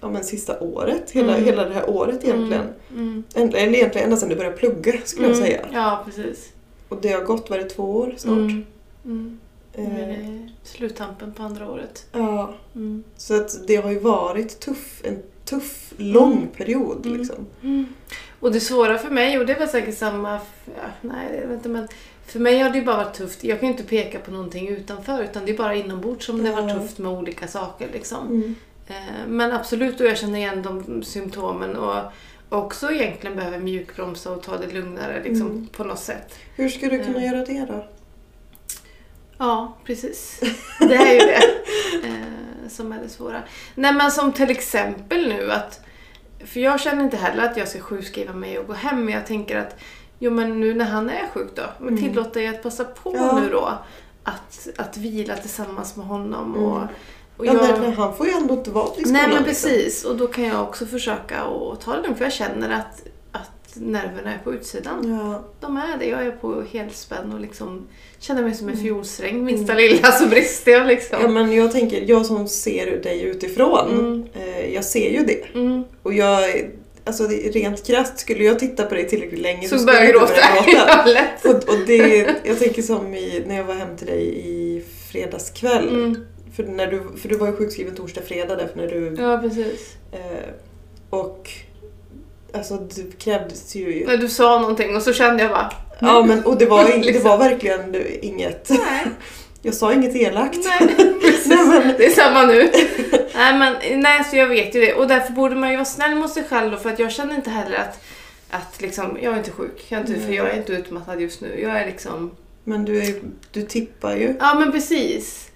ja, 0.00 0.08
men 0.08 0.24
sista 0.24 0.60
året. 0.60 1.10
Hela, 1.10 1.32
Mm. 1.32 1.44
hela 1.44 1.64
det 1.64 1.74
här 1.74 1.90
året 1.90 2.24
egentligen. 2.24 2.66
Mm. 2.92 3.22
Eller 3.34 3.74
egentligen 3.74 4.04
ända 4.04 4.16
sedan 4.16 4.28
du 4.28 4.36
började 4.36 4.56
plugga 4.56 4.92
skulle 5.04 5.26
jag 5.28 5.36
Mm. 5.36 5.46
säga. 5.46 5.66
Ja, 5.72 6.02
precis. 6.04 6.48
Och 6.88 6.98
det 7.00 7.08
har 7.12 7.20
gått, 7.24 7.50
var 7.50 7.58
det 7.58 7.64
två 7.64 7.82
år 7.96 8.14
snart? 8.16 8.36
Mm. 8.38 8.64
Mm. 9.04 9.38
Eh, 9.72 10.50
sluttampen 10.62 11.32
på 11.32 11.42
andra 11.42 11.70
året. 11.70 12.06
Ja, 12.12 12.54
Mm. 12.74 13.04
så 13.16 13.34
att 13.36 13.66
det 13.66 13.76
har 13.76 13.90
ju 13.90 13.98
varit 13.98 14.60
tuff, 14.60 15.00
en 15.04 15.22
tuff, 15.44 15.92
lång 15.96 16.32
Mm. 16.32 16.48
period 16.48 17.06
Mm. 17.06 17.18
liksom. 17.18 17.46
Och 18.40 18.52
det 18.52 18.60
svåra 18.60 18.98
för 18.98 19.10
mig, 19.10 19.38
och 19.38 19.46
det 19.46 19.58
var 19.58 19.66
säkert 19.66 19.98
samma... 19.98 20.32
Ja, 20.64 20.82
nej, 21.00 21.38
jag 21.42 21.48
vet 21.48 21.56
inte, 21.56 21.68
men 21.68 21.88
för 22.26 22.38
mig 22.40 22.58
har 22.58 22.70
det 22.70 22.78
ju 22.78 22.84
bara 22.84 22.96
varit 22.96 23.14
tufft. 23.14 23.44
Jag 23.44 23.60
kan 23.60 23.68
ju 23.68 23.72
inte 23.72 23.86
peka 23.88 24.18
på 24.18 24.30
någonting 24.30 24.68
utanför, 24.68 25.22
utan 25.22 25.44
det 25.46 25.52
är 25.52 25.56
bara 25.56 25.74
inombords 25.74 26.26
som 26.26 26.42
det 26.44 26.50
har 26.50 26.62
varit 26.62 26.76
tufft 26.82 26.98
med 26.98 27.12
olika 27.12 27.46
saker. 27.48 27.88
Liksom. 27.92 28.26
Mm. 28.26 28.54
Eh, 28.88 29.26
Men 29.26 29.52
absolut, 29.52 30.00
och 30.00 30.06
jag 30.06 30.18
känner 30.18 30.38
igen 30.38 30.62
de 30.62 31.02
symptomen 31.02 31.76
och 31.76 32.02
också 32.48 32.90
egentligen 32.92 33.36
behöver 33.36 33.58
mjukbromsa 33.58 34.30
och 34.32 34.42
ta 34.42 34.56
det 34.56 34.72
lugnare 34.74 35.22
liksom, 35.24 35.46
Mm. 35.46 35.66
på 35.66 35.84
något 35.84 35.98
sätt. 35.98 36.34
Hur 36.56 36.68
ska 36.68 36.88
du 36.88 37.04
kunna 37.04 37.18
Eh. 37.18 37.24
göra 37.32 37.44
det 37.44 37.64
då? 37.68 37.86
Ja, 39.38 39.76
precis. 39.84 40.40
Det 40.80 40.94
är 40.94 41.12
ju 41.12 41.18
det 41.18 41.42
eh, 42.08 42.68
som 42.68 42.92
är 42.92 42.98
det 43.02 43.08
svåra. 43.08 43.42
Nej 43.74 43.92
men 43.94 44.10
som 44.10 44.32
till 44.32 44.50
exempel 44.50 45.28
nu 45.28 45.52
att, 45.52 45.80
för 46.44 46.60
jag 46.60 46.80
känner 46.80 47.04
inte 47.04 47.16
heller 47.16 47.44
att 47.44 47.56
jag 47.56 47.68
ska 47.68 47.80
sjukskriva 47.80 48.32
mig 48.32 48.58
och 48.58 48.66
gå 48.66 48.72
hem, 48.72 49.04
men 49.04 49.14
jag 49.14 49.26
tänker 49.26 49.58
att 49.58 49.76
jo 50.18 50.30
men 50.30 50.60
nu 50.60 50.74
när 50.74 50.84
han 50.84 51.10
är 51.10 51.26
sjuk 51.34 51.48
då, 51.54 51.62
men 51.78 51.88
Mm. 51.88 52.00
tillåt 52.02 52.34
dig 52.34 52.46
att 52.46 52.62
passa 52.62 52.84
på 52.84 53.14
Ja. 53.16 53.40
nu 53.40 53.48
då 53.50 53.72
att, 54.22 54.68
att 54.76 54.96
vila 54.96 55.36
tillsammans 55.36 55.96
med 55.96 56.06
honom. 56.06 56.54
Mm. 56.56 56.88
Och, 57.38 57.46
Ja, 57.46 57.52
jag, 57.68 57.80
nej, 57.80 57.90
han 57.90 58.16
får 58.16 58.26
ju 58.26 58.32
ändå 58.32 58.54
inte 58.54 58.70
vara 58.70 58.86
i 58.86 58.90
skolan. 59.00 59.12
Nej 59.12 59.22
men 59.28 59.42
liksom. 59.44 59.70
precis, 59.70 60.04
och 60.04 60.16
då 60.16 60.26
kan 60.26 60.44
jag 60.44 60.62
också 60.62 60.86
försöka 60.86 61.36
att 61.40 61.80
ta 61.80 61.96
det 61.96 62.02
lugnt 62.02 62.18
för 62.18 62.24
jag 62.24 62.32
känner 62.32 62.70
att, 62.70 63.02
att 63.32 63.50
nerverna 63.74 64.34
är 64.34 64.38
på 64.44 64.54
utsidan. 64.54 65.18
Ja. 65.20 65.44
De 65.60 65.76
är 65.76 65.98
det, 65.98 66.06
jag 66.06 66.26
är 66.26 66.30
på 66.30 66.62
helspänn 66.72 67.32
och 67.32 67.40
liksom 67.40 67.88
känner 68.18 68.42
mig 68.42 68.54
som 68.54 68.68
en 68.68 68.74
Mm. 68.74 68.84
fiolsträng. 68.86 69.44
Minsta 69.44 69.74
lilla 69.74 70.12
så 70.12 70.26
brister 70.26 70.72
jag 70.72 70.86
liksom. 70.86 71.18
ja, 71.22 71.28
men 71.28 71.52
jag 71.52 71.72
tänker, 71.72 72.02
jag 72.06 72.26
som 72.26 72.48
ser 72.48 73.00
dig 73.02 73.22
utifrån, 73.22 73.88
Mm. 73.98 74.24
eh, 74.34 74.74
jag 74.74 74.84
ser 74.84 75.10
ju 75.10 75.24
det. 75.24 75.54
Mm. 75.58 75.84
Och 76.02 76.12
jag, 76.14 76.70
alltså 77.04 77.24
rent 77.52 77.86
krasst, 77.86 78.18
skulle 78.18 78.44
jag 78.44 78.58
titta 78.58 78.82
på 78.84 78.94
dig 78.94 79.08
tillräckligt 79.08 79.40
länge 79.40 79.68
Så 79.68 79.78
skulle 79.78 79.86
börjar 79.86 80.02
jag 80.04 80.12
gråta. 80.12 80.34
gråta. 80.66 81.04
Ja, 81.42 81.50
och, 81.50 81.68
och 81.68 81.86
det, 81.86 82.26
jag 82.44 82.58
tänker 82.58 82.82
som 82.82 83.14
i, 83.14 83.42
när 83.46 83.56
jag 83.56 83.64
var 83.64 83.74
hem 83.74 83.96
till 83.96 84.06
dig 84.06 84.38
i 84.48 84.82
fredagskväll. 85.12 85.88
Mm. 85.88 86.16
För, 86.58 86.64
när 86.64 86.86
du, 86.86 87.02
för 87.16 87.28
du 87.28 87.36
var 87.36 87.46
ju 87.46 87.56
sjukskriven 87.56 87.94
torsdag, 87.94 88.20
fredag 88.22 88.56
därför 88.56 88.76
när 88.76 88.86
du... 88.86 89.16
Ja, 89.22 89.38
precis. 89.38 89.96
Eh, 90.12 90.48
och 91.10 91.50
alltså 92.52 92.76
det 92.76 93.18
krävdes 93.18 93.74
ju... 93.74 94.06
När 94.06 94.16
du 94.16 94.28
sa 94.28 94.58
någonting 94.58 94.96
och 94.96 95.02
så 95.02 95.12
kände 95.12 95.42
jag 95.42 95.52
bara... 95.52 95.72
Ja 96.00 96.22
men 96.22 96.44
och 96.44 96.58
det 96.58 96.66
var, 96.66 96.84
det 97.12 97.24
var 97.24 97.38
verkligen 97.38 97.96
inget... 98.22 98.70
Nej, 98.70 99.06
Jag 99.62 99.74
sa 99.74 99.92
inget 99.92 100.16
elakt. 100.16 100.58
nej. 100.64 100.94
Nej, 101.46 101.66
men- 101.68 101.94
Det 101.98 102.06
är 102.06 102.10
samma 102.10 102.46
nu. 102.46 102.70
nej, 103.34 103.58
men 103.58 104.00
nej, 104.02 104.24
så 104.24 104.36
jag 104.36 104.48
vet 104.48 104.74
ju 104.74 104.80
det. 104.80 104.94
Och 104.94 105.08
därför 105.08 105.32
borde 105.32 105.56
man 105.56 105.70
ju 105.70 105.76
vara 105.76 105.84
snäll 105.84 106.14
mot 106.14 106.32
sig 106.32 106.44
själv 106.48 106.70
då, 106.70 106.76
för 106.76 106.90
att 106.90 106.98
jag 106.98 107.12
känner 107.12 107.34
inte 107.34 107.50
heller 107.50 107.76
att, 107.76 108.00
att 108.50 108.80
liksom, 108.82 109.18
jag 109.22 109.32
är 109.34 109.38
inte 109.38 109.50
sjuk. 109.50 109.86
Jag 109.88 110.00
är 110.00 110.00
inte, 110.00 110.20
för 110.20 110.28
Nej. 110.28 110.36
jag 110.36 110.50
är 110.50 110.56
inte 110.56 110.72
utmattad 110.72 111.20
just 111.20 111.40
nu. 111.40 111.60
Jag 111.60 111.80
är 111.80 111.86
liksom... 111.86 112.30
Men 112.64 112.84
du, 112.84 112.98
är, 112.98 113.14
du 113.52 113.62
tippar 113.62 114.16
ju. 114.16 114.34
Ja, 114.40 114.54
men 114.54 114.72
precis. 114.72 115.47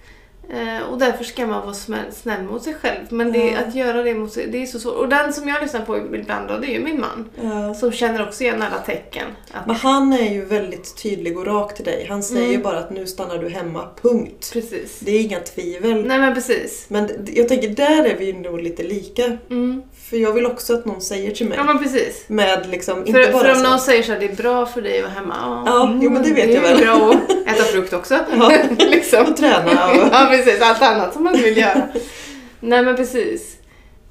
Eh, 0.49 0.89
och 0.91 0.97
därför 0.97 1.23
ska 1.23 1.47
man 1.47 1.61
vara 1.65 1.73
snäll, 2.11 2.43
mot 2.43 2.63
sig 2.63 2.73
själv. 2.73 2.99
Men 3.09 3.31
det, 3.31 3.39
Ja. 3.51 3.59
att 3.59 3.75
göra 3.75 4.03
det 4.03 4.13
mot 4.13 4.33
sig, 4.33 4.47
det 4.47 4.61
är 4.61 4.65
så 4.65 4.79
svårt. 4.79 4.95
Och 4.95 5.09
den 5.09 5.33
som 5.33 5.47
jag 5.47 5.61
lyssnar 5.61 5.81
på 5.81 5.97
ibland 5.97 6.47
då, 6.47 6.57
det 6.57 6.67
är 6.67 6.71
ju 6.73 6.79
min 6.83 6.99
man. 6.99 7.29
Ja. 7.41 7.73
Som 7.73 7.91
känner 7.91 8.27
också 8.27 8.43
igen 8.43 8.61
alla 8.61 8.77
tecken. 8.81 9.27
Att, 9.51 9.67
Men 9.67 9.75
han 9.75 10.13
är 10.13 10.33
ju 10.33 10.45
väldigt 10.45 11.03
tydlig 11.03 11.37
och 11.37 11.45
rak 11.45 11.75
till 11.75 11.85
dig. 11.85 12.05
Han 12.09 12.23
säger 12.23 12.41
Mm. 12.41 12.51
ju 12.51 12.63
bara 12.63 12.77
att 12.77 12.91
nu 12.91 13.07
stannar 13.07 13.37
du 13.37 13.49
hemma, 13.49 13.87
punkt. 14.01 14.49
precis. 14.53 14.99
Det 14.99 15.11
är 15.11 15.21
inga 15.21 15.39
tvivel. 15.39 16.05
Nej 16.07 16.19
men 16.19 16.33
precis. 16.33 16.85
Men 16.87 17.09
jag 17.33 17.47
tänker, 17.47 17.69
där 17.69 18.03
är 18.05 18.15
vi 18.17 18.25
ju 18.25 18.33
nog 18.33 18.61
lite 18.61 18.83
lika. 18.83 19.37
Mm. 19.49 19.81
För 20.09 20.17
jag 20.17 20.33
vill 20.33 20.45
också 20.45 20.73
att 20.73 20.85
någon 20.85 21.01
säger 21.01 21.31
till 21.31 21.49
mig. 21.49 21.57
Ja 21.57 21.63
men 21.63 21.79
precis. 21.83 22.23
Med 22.27 22.69
liksom, 22.69 22.99
inte 23.07 23.11
För, 23.11 23.31
bara 23.33 23.43
för 23.43 23.49
om 23.51 23.55
så. 23.57 23.69
någon 23.69 23.79
säger 23.79 24.03
så 24.03 24.11
här, 24.11 24.19
det 24.19 24.25
är 24.25 24.35
bra 24.35 24.65
för 24.65 24.81
dig 24.81 24.97
att 24.97 25.03
vara 25.03 25.13
hemma. 25.13 25.63
Ja, 25.65 25.97
jo, 26.01 26.09
men 26.09 26.23
det 26.23 26.33
vet 26.33 26.45
är 26.49 26.53
jag 26.53 26.61
väl. 26.61 26.77
bra 26.81 27.13
att 27.13 27.47
äta 27.55 27.63
frukt 27.63 27.93
också. 27.93 28.19
Ja. 28.39 28.51
liksom. 28.79 29.25
Och 29.25 29.37
träna 29.37 29.91
och... 29.91 30.13
Precis, 30.37 30.61
allt 30.61 30.81
annat 30.81 31.13
som 31.13 31.23
man 31.23 31.33
vill 31.33 31.57
göra. 31.57 31.87
Nej 32.59 32.83
men 32.83 32.95
precis. 32.95 33.57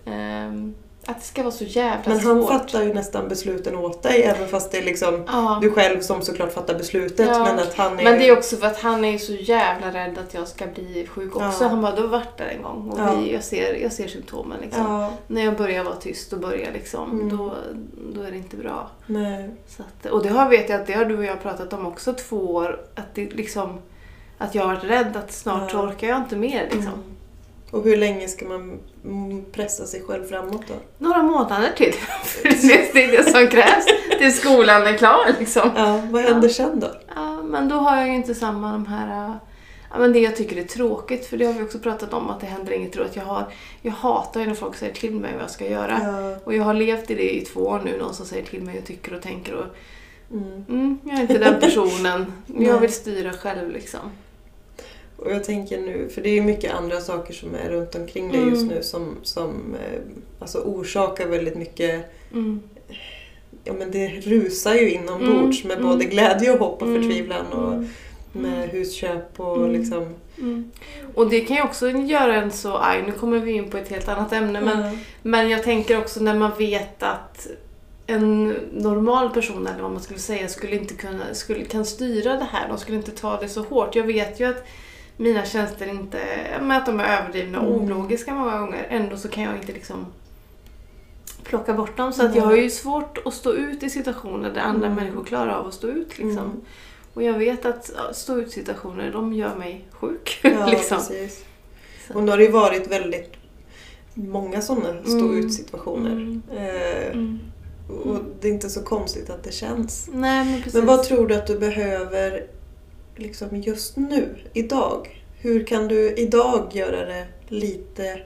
Ehm, 0.06 0.74
att 1.06 1.18
det 1.20 1.24
ska 1.26 1.42
vara 1.42 1.52
så 1.52 1.64
jävla 1.64 2.00
Men 2.14 2.20
han 2.20 2.42
svårt. 2.42 2.50
fattar 2.50 2.82
ju 2.82 2.94
nästan 2.94 3.28
besluten 3.28 3.76
åt 3.76 4.02
dig, 4.02 4.22
även 4.22 4.48
fast 4.48 4.72
det 4.72 4.78
är 4.78 4.82
liksom 4.82 5.24
Ja. 5.26 5.58
du 5.62 5.70
själv 5.70 6.00
som 6.00 6.22
såklart 6.22 6.52
fattar 6.52 6.74
beslutet. 6.74 7.28
Ja. 7.28 7.38
Men 7.44 7.58
att 7.58 7.74
han 7.74 7.98
är 8.00 8.04
Men 8.04 8.18
det 8.18 8.28
är 8.28 8.32
också 8.38 8.56
för 8.56 8.66
att 8.66 8.80
han 8.82 9.04
är 9.04 9.18
så 9.18 9.32
jävla 9.32 9.87
rädd 9.92 10.18
att 10.18 10.35
jag 10.35 10.48
ska 10.48 10.66
bli 10.66 11.06
sjuk 11.11 11.37
också. 11.37 11.64
Ja. 11.64 11.68
Han 11.68 11.82
bara, 11.82 11.94
du 11.96 12.00
har 12.02 12.08
varit 12.08 12.38
där 12.38 12.44
en 12.56 12.62
gång 12.62 12.90
och 12.90 12.98
Ja. 13.00 13.14
vi, 13.14 13.32
jag, 13.32 13.44
ser, 13.44 13.74
jag 13.74 13.92
ser 13.92 14.08
symptomen 14.08 14.58
liksom. 14.62 14.82
Ja, 14.85 15.12
När 15.26 15.44
jag 15.44 15.56
börjar 15.56 15.85
vara 15.85 15.96
tyst 15.96 16.32
och 16.32 16.38
börjar 16.38 16.72
liksom, 16.72 17.11
Mm. 17.11 17.37
då, 17.37 17.54
då 18.14 18.22
är 18.22 18.30
det 18.30 18.37
inte 18.37 18.56
bra. 18.56 18.90
nej. 19.06 19.50
Så 19.68 19.82
att, 19.82 20.06
och 20.12 20.22
det 20.22 20.28
har, 20.28 20.48
vet 20.48 20.68
jag 20.68 20.80
att 20.80 20.87
det 20.87 20.92
har 20.92 21.04
du 21.04 21.18
och 21.18 21.24
jag 21.24 21.42
pratat 21.42 21.72
om 21.72 21.87
också 21.87 22.12
två 22.12 22.37
år. 22.54 22.80
Att, 22.94 23.14
det 23.14 23.35
liksom, 23.35 23.78
att 24.42 24.55
jag 24.55 24.62
har 24.62 24.74
varit 24.74 24.85
rädd 24.85 25.16
att 25.16 25.33
snart 25.33 25.70
Ja. 25.72 25.83
orkar 25.83 26.09
jag 26.09 26.18
inte 26.18 26.37
mer. 26.37 26.62
Liksom. 26.62 26.92
Mm. 26.92 26.98
Och 27.70 27.85
hur 27.85 27.96
länge 27.96 28.28
ska 28.28 28.44
man 28.44 28.78
pressa 29.52 29.87
sig 29.87 30.02
själv 30.02 30.24
framåt 30.24 30.62
då? 30.68 30.74
Några 30.98 31.22
månader 31.22 31.70
till. 31.76 31.94
Det 32.42 33.05
är 33.05 33.11
det 33.16 33.31
som 33.31 33.46
krävs 33.48 33.85
tills 34.18 34.40
skolan 34.40 34.87
är 34.87 34.96
klar. 34.96 35.26
Liksom. 35.38 35.70
Ja, 35.76 36.00
vad 36.11 36.22
händer 36.22 36.48
sen 36.48 36.81
då? 36.81 36.90
Ja, 37.14 37.42
men 37.42 37.68
då 37.68 37.76
har 37.76 37.96
jag 37.96 38.09
ju 38.09 38.14
inte 38.14 38.35
samma 38.35 38.72
de 38.72 38.87
här... 38.87 39.26
äh, 39.28 39.35
Ja, 39.94 39.98
men 39.98 40.12
det 40.12 40.18
jag 40.18 40.37
tycker 40.37 40.57
är 40.57 40.62
tråkigt, 40.64 41.26
för 41.26 41.37
det 41.37 41.44
har 41.44 41.52
vi 41.52 41.62
också 41.62 41.78
pratat 41.78 42.12
om, 42.12 42.31
att 42.31 42.40
det 42.40 42.46
händer 42.46 42.72
inget 42.72 42.96
roligt. 42.96 43.16
Jag, 43.16 43.24
har, 43.24 43.52
jag 43.83 43.92
hatar 43.92 44.40
ju 44.40 44.46
när 44.46 44.55
folk 44.55 44.76
säger 44.76 44.94
till 44.94 45.14
mig 45.14 45.33
vad 45.35 45.42
jag 45.42 45.50
ska 45.50 45.66
göra. 45.66 46.00
Ja, 46.02 46.37
Och 46.44 46.55
jag 46.55 46.64
har 46.64 46.74
levt 46.74 47.11
i 47.11 47.14
det 47.14 47.37
i 47.37 47.40
två 47.40 47.61
år 47.61 47.81
nu, 47.85 47.98
någon 47.98 48.14
som 48.14 48.26
säger 48.26 48.44
till 48.44 48.62
mig 48.62 48.78
och 48.78 48.85
tycker 48.85 49.14
och 49.14 49.22
tänker 49.22 49.55
och 49.55 49.66
mm. 50.31 50.64
mm, 50.68 50.98
jag 51.05 51.14
är 51.18 51.20
inte 51.20 51.38
den 51.38 51.61
personen. 51.61 52.33
Jag 52.46 52.81
vill 52.81 52.92
styra 52.92 53.33
själv 53.33 53.70
liksom. 53.70 54.00
Och 55.24 55.32
jag 55.32 55.44
tänker 55.44 55.78
nu, 55.80 56.08
för 56.08 56.22
det 56.22 56.28
är 56.28 56.35
ju 56.35 56.42
mycket 56.42 56.74
andra 56.74 57.00
saker 57.00 57.35
som 57.35 57.54
är 57.54 57.70
runt 57.70 57.94
omkring 57.94 58.32
dig 58.32 58.40
Mm. 58.40 58.54
just 58.54 58.66
nu 58.70 58.82
som, 58.82 59.16
som 59.22 59.74
eh, 59.74 60.00
alltså 60.38 60.58
orsakar 60.58 61.26
väldigt 61.26 61.56
mycket 61.56 62.04
Mm. 62.32 62.62
Ja 63.64 63.72
men 63.72 63.90
det 63.90 64.08
rusar 64.08 64.74
ju 64.74 64.90
inombords 64.90 65.64
Mm, 65.64 65.68
med 65.68 65.78
mm. 65.78 65.92
både 65.92 66.04
glädje 66.04 66.52
och 66.52 66.58
hopp 66.58 66.82
och 66.82 66.88
Mm, 66.88 67.02
förtvivlan 67.02 67.46
och 67.46 67.72
mm, 67.72 67.88
med 68.32 68.68
husköp 68.68 69.40
och 69.40 69.68
liksom... 69.68 70.14
Och 71.14 71.30
det 71.30 71.40
kan 71.40 71.56
ju 71.56 71.62
också 71.62 71.90
göra 71.90 72.35
en 72.42 72.50
så 72.50 72.76
arg, 72.76 73.02
nu 73.06 73.12
kommer 73.12 73.38
vi 73.38 73.52
in 73.52 73.70
på 73.70 73.76
ett 73.76 73.88
helt 73.88 74.08
annat 74.08 74.32
ämne, 74.32 74.61
men, 74.61 74.98
men 75.22 75.50
jag 75.50 75.62
tänker 75.62 75.98
också 75.98 76.20
när 76.20 76.35
man 76.35 76.50
vet 76.58 77.02
att 77.02 77.46
en 78.06 78.48
normal 78.72 79.30
person, 79.30 79.66
eller 79.66 79.82
vad 79.82 79.92
man 79.92 80.02
skulle 80.02 80.18
säga, 80.18 80.48
skulle 80.48 80.76
inte 80.76 80.94
kunna, 80.94 81.35
skulle, 81.35 81.64
kan 81.64 81.85
styra 81.85 82.37
det 82.37 82.46
här. 82.52 82.68
De 82.68 82.78
skulle 82.78 82.96
inte 82.96 83.11
ta 83.11 83.40
det 83.40 83.48
så 83.48 83.62
hårt. 83.62 83.96
Jag 83.96 84.04
vet 84.04 84.40
ju 84.40 84.44
att 84.44 84.64
mina 85.22 85.44
tjänster 85.44 85.87
inte, 85.87 86.18
med 86.61 86.78
att 86.78 86.87
de 86.87 87.00
är 87.00 87.20
överdrivna 87.20 87.61
och 87.61 87.74
Mm. 87.76 87.85
ologiska 87.92 88.35
många 88.35 88.58
gånger, 88.58 88.87
ändå 88.90 89.16
så 89.16 89.28
kan 89.28 89.42
jag 89.42 89.56
inte 89.56 89.72
liksom 89.72 90.06
plocka 91.44 91.72
bort 91.74 91.96
dem. 91.96 92.12
Så 92.12 92.26
att 92.26 92.35
jag 92.37 92.42
har 92.44 92.56
ju 92.56 92.70
svårt 92.70 93.18
att 93.26 93.35
stå 93.35 93.52
ut 93.52 93.82
i 93.82 93.90
situationer 93.90 94.50
där 94.50 94.61
andra 94.61 94.87
Mm. 94.87 94.96
människor 95.04 95.24
klarar 95.24 95.52
av 95.52 95.66
att 95.66 95.74
stå 95.74 95.87
ut. 95.88 96.08
Liksom. 96.18 96.38
Mm. 96.44 96.61
Och 97.14 97.22
jag 97.22 97.38
vet 97.38 97.64
att 97.66 97.90
stå 98.12 98.38
ut 98.38 98.50
situationer, 98.52 99.12
de 99.12 99.32
gör 99.32 99.54
mig 99.56 99.85
sjuk. 99.90 100.40
Ja, 100.42 100.66
liksom. 100.66 100.96
precis. 100.96 101.44
Så. 102.08 102.14
Och 102.14 102.22
nu 102.22 102.30
har 102.30 102.38
det 102.38 102.44
ju 102.44 102.50
varit 102.50 102.90
väldigt 102.90 103.32
många 104.14 104.61
sådana 104.62 105.02
stå 105.04 105.18
Mm. 105.18 105.38
ut 105.38 105.54
situationer. 105.54 106.11
Mm. 106.12 106.42
Eh, 106.56 107.12
Mm. 107.12 107.38
och 108.04 108.16
det 108.40 108.48
är 108.48 108.52
inte 108.52 108.70
så 108.70 108.82
konstigt 108.82 109.30
att 109.30 109.42
det 109.44 109.52
känns. 109.52 110.08
Nej, 110.12 110.44
men 110.44 110.56
precis. 110.62 110.74
Men 110.74 110.87
vad 110.87 111.02
tror 111.02 111.26
du 111.28 111.35
att 111.35 111.46
du 111.46 111.58
behöver 111.58 112.46
liksom 113.22 113.56
just 113.56 113.96
nu, 113.96 114.28
idag? 114.52 115.22
Hur 115.40 115.64
kan 115.66 115.88
du 115.88 116.14
idag 116.16 116.68
göra 116.72 117.04
det 117.06 117.26
lite 117.48 118.20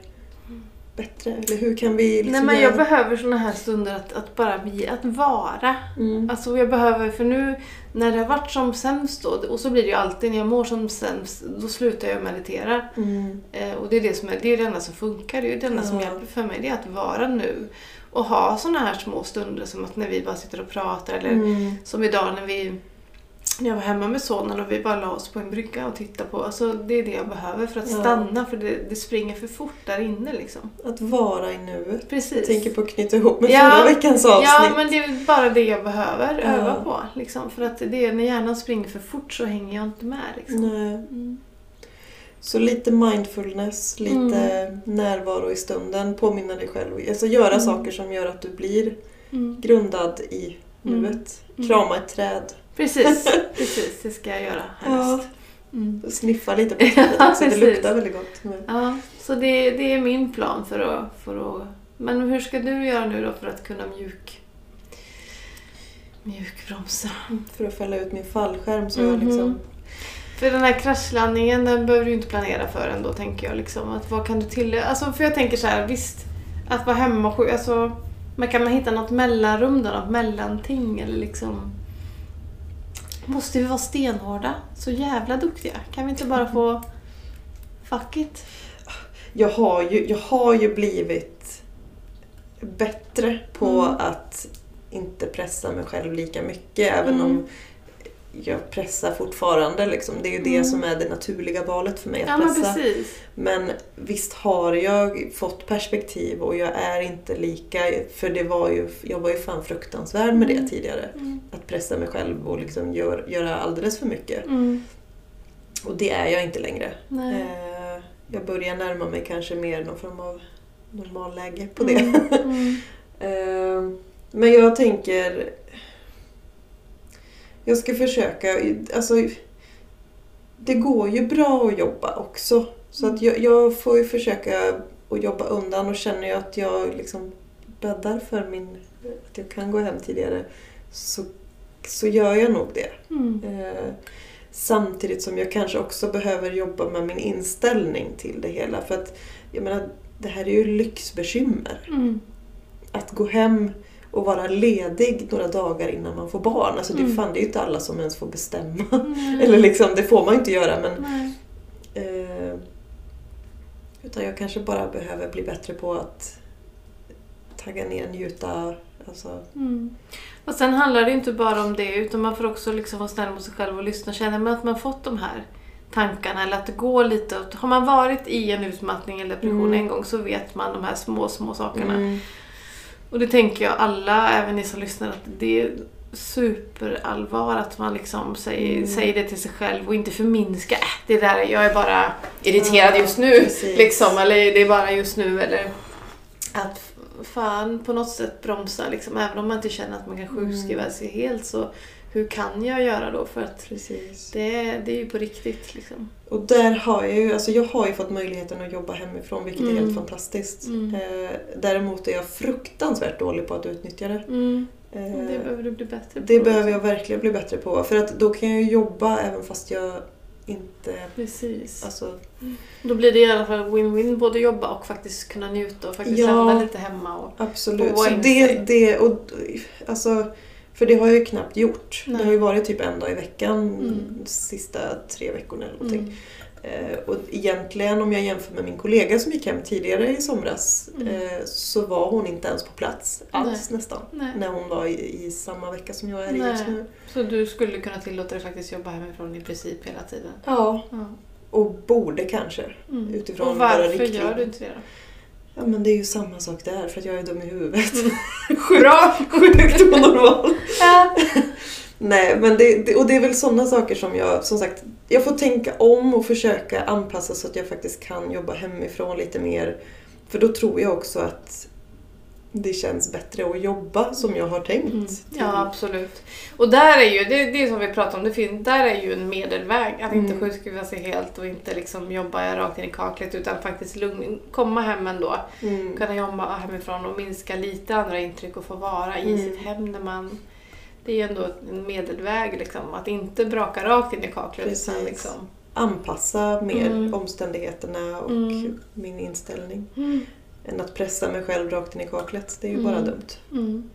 bättre? 0.95 1.31
Eller 1.31 1.57
hur 1.57 1.77
kan 1.77 1.97
vi 1.97 2.23
liksom 2.23 2.31
Nej, 2.31 2.41
men 2.43 2.55
göra... 2.55 2.63
jag 2.63 2.75
behöver 2.77 3.17
såna 3.17 3.37
här 3.37 3.53
stunder 3.53 3.95
att, 3.95 4.13
att 4.13 4.35
bara 4.35 4.57
bli, 4.57 4.87
att 4.87 5.05
vara. 5.05 5.75
Mm. 5.97 6.29
Alltså 6.29 6.57
jag 6.57 6.69
behöver, 6.69 7.09
för 7.09 7.23
nu 7.23 7.55
när 7.93 8.11
det 8.11 8.17
har 8.17 8.25
varit 8.25 8.51
som 8.51 8.73
sämst 8.73 9.23
då, 9.23 9.29
och 9.29 9.59
så 9.59 9.69
blir 9.69 9.81
det 9.83 9.87
ju 9.87 9.93
alltid 9.93 10.31
när 10.31 10.37
jag 10.37 10.47
mår 10.47 10.63
som 10.63 10.89
sämst, 10.89 11.43
då 11.57 11.67
slutar 11.67 12.07
jag 12.07 12.23
meditera. 12.23 12.81
Mm. 12.97 13.41
Eh, 13.51 13.73
och 13.73 13.89
det 13.89 13.97
är 13.97 14.01
det, 14.01 14.13
som 14.17 14.29
är, 14.29 14.39
det 14.41 14.53
är 14.53 14.57
det 14.57 14.63
enda 14.65 14.79
som 14.79 14.93
funkar, 14.93 15.41
det 15.41 15.53
är 15.53 15.59
det 15.59 15.67
enda 15.67 15.83
som 15.83 15.99
Ja. 15.99 16.03
hjälper 16.05 16.25
för 16.25 16.43
mig, 16.43 16.57
det 16.61 16.67
är 16.67 16.73
att 16.73 16.87
vara 16.87 17.27
nu. 17.27 17.67
Och 18.11 18.25
ha 18.25 18.57
såna 18.57 18.79
här 18.79 18.93
små 18.93 19.23
stunder 19.23 19.65
som 19.65 19.83
att 19.85 19.95
när 19.95 20.09
vi 20.09 20.21
bara 20.21 20.35
sitter 20.35 20.61
och 20.61 20.69
pratar 20.69 21.13
eller 21.13 21.29
Mm. 21.29 21.71
som 21.83 22.03
idag 22.03 22.33
när 22.35 22.45
vi 22.45 22.73
jag 23.65 23.75
var 23.75 23.81
hemma 23.81 24.07
med 24.07 24.21
sonen 24.21 24.59
och 24.59 24.71
vi 24.71 24.83
bara 24.83 24.95
la 25.01 25.11
oss 25.11 25.29
på 25.29 25.39
en 25.39 25.49
brygga 25.49 25.87
och 25.87 25.95
tittade 25.95 26.29
på. 26.29 26.43
Alltså 26.43 26.73
det 26.73 26.93
är 26.93 27.03
det 27.03 27.11
jag 27.11 27.27
behöver 27.29 27.67
för 27.67 27.79
att 27.79 27.91
Ja. 27.91 27.99
stanna 27.99 28.45
för 28.45 28.57
det, 28.57 28.89
det 28.89 28.95
springer 28.95 29.35
för 29.35 29.47
fort 29.47 29.73
där 29.85 29.99
inne 30.01 30.33
liksom. 30.33 30.61
Att 30.83 31.01
vara 31.01 31.51
i 31.53 31.57
nuet. 31.57 32.09
Precis. 32.09 32.37
Jag 32.37 32.45
tänker 32.45 32.69
på 32.73 32.81
att 32.81 32.89
knyta 32.89 33.17
ihop 33.17 33.41
med 33.41 33.51
Ja. 33.51 33.71
förra 33.71 33.85
veckans 33.95 34.25
avsnitt. 34.25 34.49
Ja, 34.59 34.71
men 34.75 34.87
det 34.91 34.97
är 34.97 35.25
bara 35.25 35.49
det 35.49 35.63
jag 35.63 35.83
behöver 35.83 36.41
Ja. 36.43 36.47
öva 36.49 36.83
på. 36.83 36.99
Liksom. 37.13 37.49
För 37.49 37.61
att 37.61 37.77
det 37.79 38.05
är, 38.05 38.13
när 38.13 38.23
hjärnan 38.23 38.55
springer 38.55 38.89
för 38.89 38.99
fort 38.99 39.33
så 39.33 39.45
hänger 39.45 39.75
jag 39.75 39.83
inte 39.85 40.05
med. 40.05 40.19
Liksom. 40.37 40.61
Nej. 40.61 40.93
Mm. 40.93 41.37
Så 42.39 42.59
lite 42.59 42.91
mindfulness, 42.91 43.99
lite 43.99 44.15
Mm. 44.15 44.79
närvaro 44.85 45.51
i 45.51 45.55
stunden, 45.55 46.13
påminna 46.15 46.55
dig 46.55 46.67
själv. 46.67 46.91
Alltså 47.09 47.25
göra 47.25 47.47
Mm. 47.53 47.59
saker 47.59 47.91
som 47.91 48.13
gör 48.13 48.25
att 48.25 48.41
du 48.41 48.49
blir 48.49 48.95
Mm. 49.31 49.57
grundad 49.61 50.19
i 50.19 50.57
Mm. 50.85 51.01
nuet. 51.01 51.41
Krama 51.67 51.97
ett 51.97 52.07
träd. 52.07 52.53
Precis, 52.77 53.27
precis, 53.57 53.99
det 54.03 54.11
ska 54.11 54.29
jag 54.29 54.41
göra 54.43 54.63
helst. 54.79 55.27
Mm. 55.73 56.01
Sniffa 56.11 56.55
lite 56.55 56.75
på 56.75 56.85
trädet 56.85 57.15
Ja, 57.19 57.29
också. 57.31 57.43
Det 57.45 57.57
luktar 57.57 57.93
väldigt 57.93 58.13
gott. 58.13 58.43
Men- 58.43 58.63
Ja, 58.67 58.97
så 59.19 59.35
det, 59.35 59.71
det 59.71 59.93
är 59.93 60.01
min 60.01 60.33
plan 60.33 60.65
för 60.65 60.79
att, 60.79 61.23
för 61.23 61.55
att... 61.61 61.67
Men 61.97 62.21
hur 62.21 62.39
ska 62.39 62.59
du 62.59 62.85
göra 62.85 63.05
nu 63.05 63.25
då 63.25 63.33
för 63.39 63.47
att 63.47 63.63
kunna 63.63 63.83
mjuk, 63.97 64.41
mjukbromsa? 66.23 67.09
För 67.57 67.65
att 67.65 67.77
fälla 67.77 67.97
ut 67.97 68.11
min 68.11 68.25
fallskärm 68.25 68.89
så 68.89 69.01
jag 69.01 69.07
Mhm. 69.09 69.27
liksom... 69.27 69.59
För 70.39 70.51
den 70.51 70.61
här 70.61 70.79
kraschlandningen 70.79 71.65
den 71.65 71.85
behöver 71.85 72.05
du 72.05 72.13
inte 72.13 72.27
planera 72.27 72.67
för 72.67 72.87
ändå 72.87 73.13
tänker 73.13 73.47
jag. 73.47 73.57
Liksom. 73.57 73.89
Att 73.89 74.11
vad 74.11 74.27
kan 74.27 74.39
du 74.39 74.45
till... 74.45 74.79
Alltså, 74.79 75.13
för 75.13 75.23
jag 75.23 75.35
tänker 75.35 75.57
så 75.57 75.67
här, 75.67 75.87
visst, 75.87 76.17
att 76.69 76.85
vara 76.85 76.95
hemma 76.97 77.31
och 77.33 77.49
alltså, 77.49 77.91
men 78.35 78.47
kan 78.47 78.63
man 78.63 78.73
hitta 78.73 78.91
något 78.91 79.09
mellanrum 79.11 79.83
då? 79.83 79.89
Något 79.89 80.09
mellanting 80.09 80.99
eller 80.99 81.17
liksom... 81.17 81.71
Måste 83.27 83.59
vi 83.59 83.65
vara 83.65 83.77
stenhårda? 83.77 84.55
Så 84.77 84.91
jävla 84.91 85.37
duktiga? 85.37 85.73
Kan 85.91 86.05
vi 86.05 86.09
inte 86.11 86.25
bara 86.25 86.51
få... 86.51 86.81
Fuck 87.83 88.17
it? 88.17 88.45
Jag 89.33 89.49
har 89.49 89.81
ju, 89.83 90.07
jag 90.07 90.17
har 90.17 90.53
ju 90.53 90.75
blivit 90.75 91.61
bättre 92.61 93.39
på 93.53 93.65
Mm. 93.69 93.95
att 93.99 94.47
inte 94.89 95.25
pressa 95.25 95.71
mig 95.71 95.85
själv 95.85 96.13
lika 96.13 96.41
mycket. 96.41 96.93
Även 96.93 97.13
Mm. 97.13 97.25
om 97.25 97.47
jag 98.43 98.69
pressar 98.71 99.11
fortfarande. 99.11 99.85
Liksom. 99.85 100.15
Det 100.21 100.29
är 100.29 100.31
ju 100.37 100.43
det 100.43 100.49
Mm. 100.55 100.63
som 100.63 100.83
är 100.83 100.95
det 100.95 101.09
naturliga 101.09 101.63
valet 101.63 101.99
för 101.99 102.09
mig, 102.09 102.21
att 102.21 102.27
Ja 102.29 102.37
men 102.37 102.47
pressa. 102.55 102.73
precis. 102.73 103.15
Men 103.35 103.71
visst 103.95 104.33
har 104.33 104.73
jag 104.73 105.31
fått 105.35 105.67
perspektiv 105.67 106.41
och 106.41 106.55
jag 106.57 106.69
är 106.69 107.01
inte 107.01 107.35
lika, 107.37 107.79
för 108.15 108.29
det 108.29 108.43
var 108.43 108.69
ju, 108.69 108.87
jag 109.01 109.19
var 109.19 109.29
ju 109.29 109.37
fan 109.37 109.63
fruktansvärd 109.63 110.35
med 110.35 110.47
det 110.47 110.53
Mm. 110.53 110.69
tidigare. 110.69 111.09
Mm. 111.15 111.39
Att 111.51 111.67
pressa 111.67 111.97
mig 111.97 112.07
själv 112.07 112.47
och 112.47 112.59
liksom 112.59 112.93
gör, 112.93 113.25
göra 113.27 113.55
alldeles 113.55 113.99
för 113.99 114.05
mycket. 114.05 114.45
Mm. 114.45 114.83
Och 115.85 115.97
det 115.97 116.09
är 116.11 116.25
jag 116.27 116.43
inte 116.43 116.59
längre. 116.59 116.91
Eh, 117.11 118.03
jag 118.31 118.45
börjar 118.45 118.75
närma 118.75 119.09
mig 119.09 119.23
kanske 119.27 119.55
mer 119.55 119.83
någon 119.85 119.97
form 119.97 120.19
av 120.19 120.41
normalläge 120.91 121.67
på 121.75 121.83
det. 121.83 121.93
Mm. 121.99 122.15
Mm. 122.43 122.75
Eh, 123.19 123.91
men 124.31 124.51
jag 124.53 124.75
tänker... 124.75 125.49
Jag 127.67 127.77
ska 127.77 127.95
försöka... 127.95 128.47
Alltså, 128.93 129.15
det 130.57 130.73
går 130.73 131.09
ju 131.09 131.27
bra 131.27 131.67
att 131.67 131.79
jobba 131.79 132.15
också. 132.15 132.65
Så 132.89 133.07
att 133.07 133.21
jag, 133.21 133.39
jag 133.39 133.79
får 133.79 133.97
ju 133.97 134.03
försöka 134.03 134.73
att 135.09 135.23
jobba 135.23 135.45
undan 135.45 135.87
och 135.87 135.95
känner 135.95 136.27
jag 136.27 136.37
att 136.37 136.57
jag 136.57 136.95
liksom 136.97 137.31
bäddar 137.81 138.19
för 138.19 138.47
min... 138.49 138.77
Att 139.03 139.37
jag 139.37 139.49
kan 139.49 139.71
gå 139.71 139.79
hem 139.79 139.99
tidigare 140.05 140.45
så, 140.91 141.23
så 141.87 142.07
gör 142.07 142.35
jag 142.35 142.51
nog 142.51 142.67
det. 142.73 142.89
Mm. 143.09 143.41
Eh, 143.43 143.93
samtidigt 144.51 145.21
som 145.21 145.37
jag 145.37 145.51
kanske 145.51 145.77
också 145.79 146.11
behöver 146.11 146.51
jobba 146.51 146.89
med 146.89 147.07
min 147.07 147.17
inställning 147.17 148.07
till 148.17 148.41
det 148.41 148.49
hela. 148.49 148.81
För 148.81 148.95
att 148.95 149.17
jag 149.51 149.63
menar, 149.63 149.89
det 150.19 150.29
här 150.29 150.47
är 150.47 150.51
ju 150.51 150.63
lyxbekymmer. 150.63 151.79
Mm. 151.87 152.19
Att 152.91 153.11
gå 153.11 153.25
hem 153.25 153.71
och 154.17 154.25
vara 154.25 154.47
ledig 154.47 155.27
några 155.31 155.47
dagar 155.47 155.87
innan 155.89 156.15
man 156.15 156.29
får 156.29 156.39
barn. 156.39 156.77
Alltså 156.77 156.93
det, 156.93 157.03
Mm. 157.03 157.15
fan, 157.15 157.33
det 157.33 157.39
är 157.39 157.41
ju 157.41 157.47
inte 157.47 157.61
alla 157.61 157.79
som 157.79 157.99
ens 157.99 158.15
får 158.17 158.27
bestämma. 158.27 158.83
Mm. 158.91 159.39
Eller 159.43 159.57
liksom, 159.57 159.87
det 159.95 160.03
får 160.03 160.25
man 160.25 160.33
ju 160.33 160.39
inte 160.39 160.51
göra 160.51 160.79
men... 160.81 161.03
Eh, 161.93 162.55
utan 164.03 164.23
jag 164.23 164.37
kanske 164.37 164.59
bara 164.59 164.87
behöver 164.87 165.31
bli 165.31 165.43
bättre 165.43 165.73
på 165.73 165.93
att 165.93 166.39
tagga 167.65 167.85
ner, 167.85 168.07
njuta. 168.09 168.73
Alltså, 169.07 169.39
Mm. 169.55 169.95
Och 170.45 170.53
sen 170.53 170.73
handlar 170.73 171.01
det 171.01 171.11
inte 171.11 171.33
bara 171.33 171.63
om 171.63 171.73
det 171.75 171.95
utan 171.95 172.21
man 172.21 172.35
får 172.35 172.45
också 172.45 172.71
liksom 172.71 172.99
vara 172.99 173.09
snäll 173.09 173.33
mot 173.33 173.41
sig 173.41 173.53
själv 173.53 173.77
och 173.77 173.83
lyssna. 173.83 174.13
Känner 174.13 174.39
man 174.39 174.53
att 174.53 174.63
man 174.63 174.79
fått 174.79 175.03
de 175.03 175.17
här 175.17 175.43
tankarna 175.93 176.43
eller 176.43 176.57
att 176.57 176.65
det 176.65 176.71
går 176.71 177.03
lite 177.05 177.39
åt... 177.39 177.53
Har 177.53 177.67
man 177.69 177.85
varit 177.85 178.27
i 178.27 178.51
en 178.51 178.63
utmattning 178.63 179.19
eller 179.21 179.35
depression 179.35 179.61
Mm. 179.67 179.73
en 179.73 179.87
gång 179.87 180.03
så 180.03 180.17
vet 180.17 180.55
man 180.55 180.73
de 180.73 180.83
här 180.83 180.95
små, 180.95 181.27
små 181.27 181.53
sakerna. 181.53 181.93
mm, 181.93 182.19
Och 183.09 183.19
det 183.19 183.27
tänker 183.27 183.65
jag 183.65 183.73
alla, 183.77 184.29
även 184.33 184.55
ni 184.55 184.63
som 184.63 184.79
lyssnar, 184.79 185.09
att 185.09 185.19
det 185.39 185.61
är 185.61 185.71
superallvar 186.13 187.55
att 187.55 187.77
man 187.77 187.93
liksom 187.93 188.35
säger, 188.35 188.75
Mm. 188.77 188.87
säger 188.87 189.13
det 189.13 189.23
till 189.23 189.41
sig 189.41 189.51
själv 189.51 189.87
och 189.87 189.95
inte 189.95 190.11
förminska. 190.11 190.75
Äh, 190.75 190.81
det 191.07 191.19
där, 191.19 191.37
jag 191.43 191.65
är 191.65 191.73
bara 191.73 192.11
irriterad 192.43 192.97
just 192.97 193.17
nu. 193.17 193.31
precis. 193.39 193.77
Liksom, 193.77 194.17
eller 194.17 194.35
det 194.35 194.61
är 194.61 194.67
bara 194.69 194.91
just 194.91 195.17
nu. 195.17 195.41
Eller 195.41 195.69
att 196.53 196.81
fan 197.23 197.79
på 197.79 197.93
något 197.93 198.09
sätt 198.09 198.41
bromsa. 198.41 198.83
Liksom, 198.91 199.17
även 199.17 199.37
om 199.37 199.47
man 199.47 199.57
inte 199.57 199.69
känner 199.69 199.97
att 199.97 200.07
man 200.07 200.17
kan 200.17 200.27
sjukskriva 200.27 200.81
Mm. 200.81 200.93
sig 200.93 201.07
helt 201.07 201.45
så 201.45 201.69
hur 202.17 202.27
kan 202.27 202.65
jag 202.65 202.83
göra 202.83 203.11
då? 203.11 203.25
För 203.25 203.41
att 203.41 203.65
precis. 203.69 204.31
det, 204.31 204.63
det 204.85 204.91
är 204.91 204.95
ju 204.99 205.09
på 205.09 205.17
riktigt. 205.17 205.75
Liksom. 205.75 206.09
Och 206.29 206.39
där 206.41 206.71
har 206.71 207.03
jag 207.03 207.15
ju, 207.17 207.33
alltså 207.33 207.51
jag 207.51 207.63
har 207.63 207.87
ju 207.87 207.93
fått 207.93 208.09
möjligheten 208.09 208.61
att 208.61 208.73
jobba 208.73 208.93
hemifrån 208.93 209.45
vilket 209.45 209.61
är 209.63 209.69
Mm. 209.69 209.83
helt 209.83 209.95
fantastiskt. 209.95 210.67
Mm. 210.67 210.95
Eh, 210.95 211.29
däremot 211.57 212.07
är 212.07 212.11
jag 212.11 212.25
fruktansvärt 212.25 213.19
dålig 213.19 213.47
på 213.47 213.53
att 213.53 213.65
utnyttja 213.65 214.07
det. 214.07 214.23
Mm. 214.27 214.67
Eh, 214.91 215.01
Det 215.01 215.39
behöver 215.43 215.63
du 215.63 215.71
bli 215.71 215.85
bättre 215.85 216.21
på. 216.21 216.25
det 216.27 216.39
behöver 216.39 216.71
jag 216.71 216.79
verkligen 216.79 217.21
bli 217.21 217.31
bättre 217.31 217.57
på. 217.57 217.83
För 217.83 217.95
att 217.95 218.19
då 218.19 218.29
kan 218.29 218.49
jag 218.49 218.61
ju 218.61 218.69
jobba 218.71 219.19
även 219.19 219.43
fast 219.43 219.71
jag 219.71 219.93
inte... 220.45 220.93
Precis. 221.15 221.83
Alltså, 221.85 222.13
Då 222.83 222.95
blir 222.95 223.11
det 223.11 223.19
i 223.19 223.31
alla 223.31 223.45
fall 223.45 223.59
win-win, 223.59 224.15
både 224.17 224.39
jobba 224.39 224.67
och 224.67 224.85
faktiskt 224.85 225.29
kunna 225.29 225.51
njuta 225.51 225.89
och 225.89 225.95
faktiskt 225.95 226.19
Ja. 226.19 226.25
lämna 226.27 226.61
lite 226.61 226.77
hemma. 226.77 227.17
Och, 227.17 227.33
absolut. 227.37 227.91
Och 227.91 227.97
Så 227.99 228.09
det, 228.23 228.47
det, 228.67 228.97
och, 228.99 229.31
alltså, 229.85 230.25
för 230.77 230.85
det 230.85 230.95
har 230.95 231.07
jag 231.07 231.15
ju 231.15 231.25
knappt 231.25 231.57
gjort. 231.57 232.03
Nej. 232.07 232.17
Det 232.17 232.23
har 232.25 232.31
ju 232.31 232.37
varit 232.37 232.65
typ 232.65 232.81
en 232.81 232.99
dag 232.99 233.11
i 233.11 233.13
veckan 233.13 233.57
Mm. 233.59 233.99
de 234.19 234.25
sista 234.25 234.79
tre 235.09 235.31
veckorna 235.31 235.65
eller 235.65 235.73
någonting. 235.73 235.99
mm. 235.99 236.13
Eh, 236.63 236.97
och 237.05 237.15
egentligen 237.31 238.01
om 238.01 238.13
jag 238.13 238.21
jämför 238.21 238.53
med 238.55 238.63
min 238.63 238.77
kollega 238.77 239.19
som 239.19 239.31
gick 239.31 239.45
hem 239.45 239.61
tidigare 239.63 240.09
i 240.17 240.21
somras 240.21 240.89
Mm. 240.95 241.07
eh, 241.07 241.45
så 241.45 241.85
var 241.85 242.09
hon 242.11 242.27
inte 242.27 242.47
ens 242.47 242.63
på 242.63 242.71
plats 242.71 243.23
alls 243.31 243.69
nästan. 243.69 244.01
Nej. 244.11 244.31
När 244.37 244.47
hon 244.47 244.69
var 244.69 244.85
i, 244.85 245.25
i 245.25 245.31
samma 245.31 245.71
vecka 245.71 245.93
som 245.93 246.09
jag 246.09 246.23
är 246.25 246.35
i 246.35 246.39
Nej. 246.39 246.51
just 246.51 246.67
nu. 246.67 246.85
Så 247.13 247.23
du 247.23 247.45
skulle 247.45 247.79
kunna 247.81 247.99
tillåta 248.01 248.29
dig 248.29 248.39
faktiskt 248.43 248.71
jobba 248.71 248.89
hemifrån 248.89 249.35
i 249.35 249.41
princip 249.41 249.85
hela 249.85 250.03
tiden? 250.03 250.31
Ja, 250.45 250.83
Ja. 250.91 251.05
och 251.49 251.71
borde 251.87 252.25
kanske. 252.25 252.65
Mm. 252.89 253.13
Utifrån 253.13 253.47
och 253.47 253.55
varför 253.57 254.03
gör 254.03 254.33
du 254.35 254.43
inte 254.43 254.59
det 254.59 254.65
då? 254.75 254.81
Ja 255.57 255.65
men 255.65 255.83
det 255.83 255.89
är 255.89 255.95
ju 255.95 256.03
samma 256.03 256.39
sak 256.39 256.65
där 256.65 256.87
för 256.87 256.99
att 256.99 257.05
jag 257.05 257.15
är 257.15 257.23
dum 257.23 257.41
i 257.41 257.45
huvudet. 257.45 257.93
Bra! 258.69 259.17
Sjukt 259.29 259.81
onormal. 259.81 260.53
Ja. 260.79 261.15
Nej 261.97 262.37
men 262.39 262.57
det, 262.57 262.85
det, 262.85 262.95
och 262.95 263.07
det 263.07 263.15
är 263.15 263.19
väl 263.19 263.35
sådana 263.35 263.65
saker 263.65 263.95
som 263.95 264.15
jag 264.15 264.45
som 264.45 264.57
sagt 264.57 264.83
jag 265.07 265.23
får 265.23 265.31
tänka 265.31 265.73
om 265.77 266.13
och 266.13 266.25
försöka 266.25 266.83
anpassa 266.83 267.35
så 267.35 267.47
att 267.47 267.55
jag 267.55 267.67
faktiskt 267.67 267.99
kan 267.99 268.31
jobba 268.31 268.53
hemifrån 268.53 269.17
lite 269.17 269.39
mer. 269.39 269.77
För 270.29 270.39
då 270.39 270.47
tror 270.47 270.81
jag 270.81 270.93
också 270.93 271.19
att 271.19 271.67
det 272.51 272.73
känns 272.73 273.11
bättre 273.11 273.45
att 273.45 273.61
jobba 273.61 274.13
som 274.13 274.35
jag 274.35 274.47
har 274.47 274.59
tänkt. 274.59 274.93
Mm. 274.93 275.05
Ja, 275.31 275.61
absolut. 275.67 276.23
Och 276.57 276.69
där 276.69 276.97
är 276.97 277.11
ju, 277.11 277.23
det, 277.23 277.51
det 277.51 277.63
är 277.63 277.67
som 277.69 277.79
vi 277.79 277.87
pratade 277.87 278.17
om, 278.17 278.23
det 278.23 278.31
finns, 278.31 278.65
där 278.65 278.85
är 278.85 279.01
ju 279.01 279.13
en 279.13 279.29
medelväg. 279.29 280.01
Att 280.01 280.13
inte 280.13 280.33
Mm. 280.33 280.39
sjukskriva 280.39 280.83
sig 280.85 280.99
helt 280.99 281.37
och 281.37 281.45
inte 281.45 281.75
liksom 281.75 282.11
jobba 282.11 282.57
rakt 282.57 282.77
in 282.79 282.83
i 282.85 282.91
kaklet 282.91 283.35
utan 283.35 283.61
faktiskt 283.61 283.95
lugn, 283.95 284.39
komma 284.51 284.81
hem 284.81 285.07
ändå. 285.07 285.35
Mm. 285.61 285.97
Kunna 285.97 286.15
jobba 286.15 286.55
hemifrån 286.55 287.05
och 287.05 287.17
minska 287.17 287.55
lite 287.55 287.95
andra 287.95 288.19
intryck 288.19 288.57
och 288.57 288.65
få 288.65 288.75
vara 288.75 289.19
i 289.19 289.33
Mm. 289.33 289.37
sitt 289.37 289.59
hem 289.59 289.85
när 289.91 289.99
man... 289.99 290.39
Det 291.05 291.11
är 291.11 291.15
ju 291.15 291.21
ändå 291.21 291.47
en 291.69 291.87
medelväg 291.87 292.55
liksom. 292.59 292.93
Att 292.93 293.07
inte 293.07 293.45
braka 293.45 293.83
rakt 293.89 294.13
in 294.13 294.23
i 294.23 294.27
kaklet 294.31 294.67
utan 294.87 295.03
liksom... 295.03 295.31
Anpassa 295.73 296.61
mer 296.61 296.85
Mm. 296.85 297.13
omständigheterna 297.13 298.19
och 298.19 298.31
Mm. 298.31 298.79
min 298.93 299.19
inställning. 299.19 299.85
Än 300.67 300.81
att 300.81 300.93
pressa 300.93 301.31
mig 301.31 301.43
själv 301.43 301.69
rakt 301.69 301.95
in 301.95 302.01
i 302.01 302.07
kaklet. 302.07 302.57
Det 302.61 302.67
är 302.67 302.71
ju 302.71 302.79
Mm. 302.79 302.91
bara 302.91 303.01
dumt. 303.01 303.27
Mm. 303.51 303.89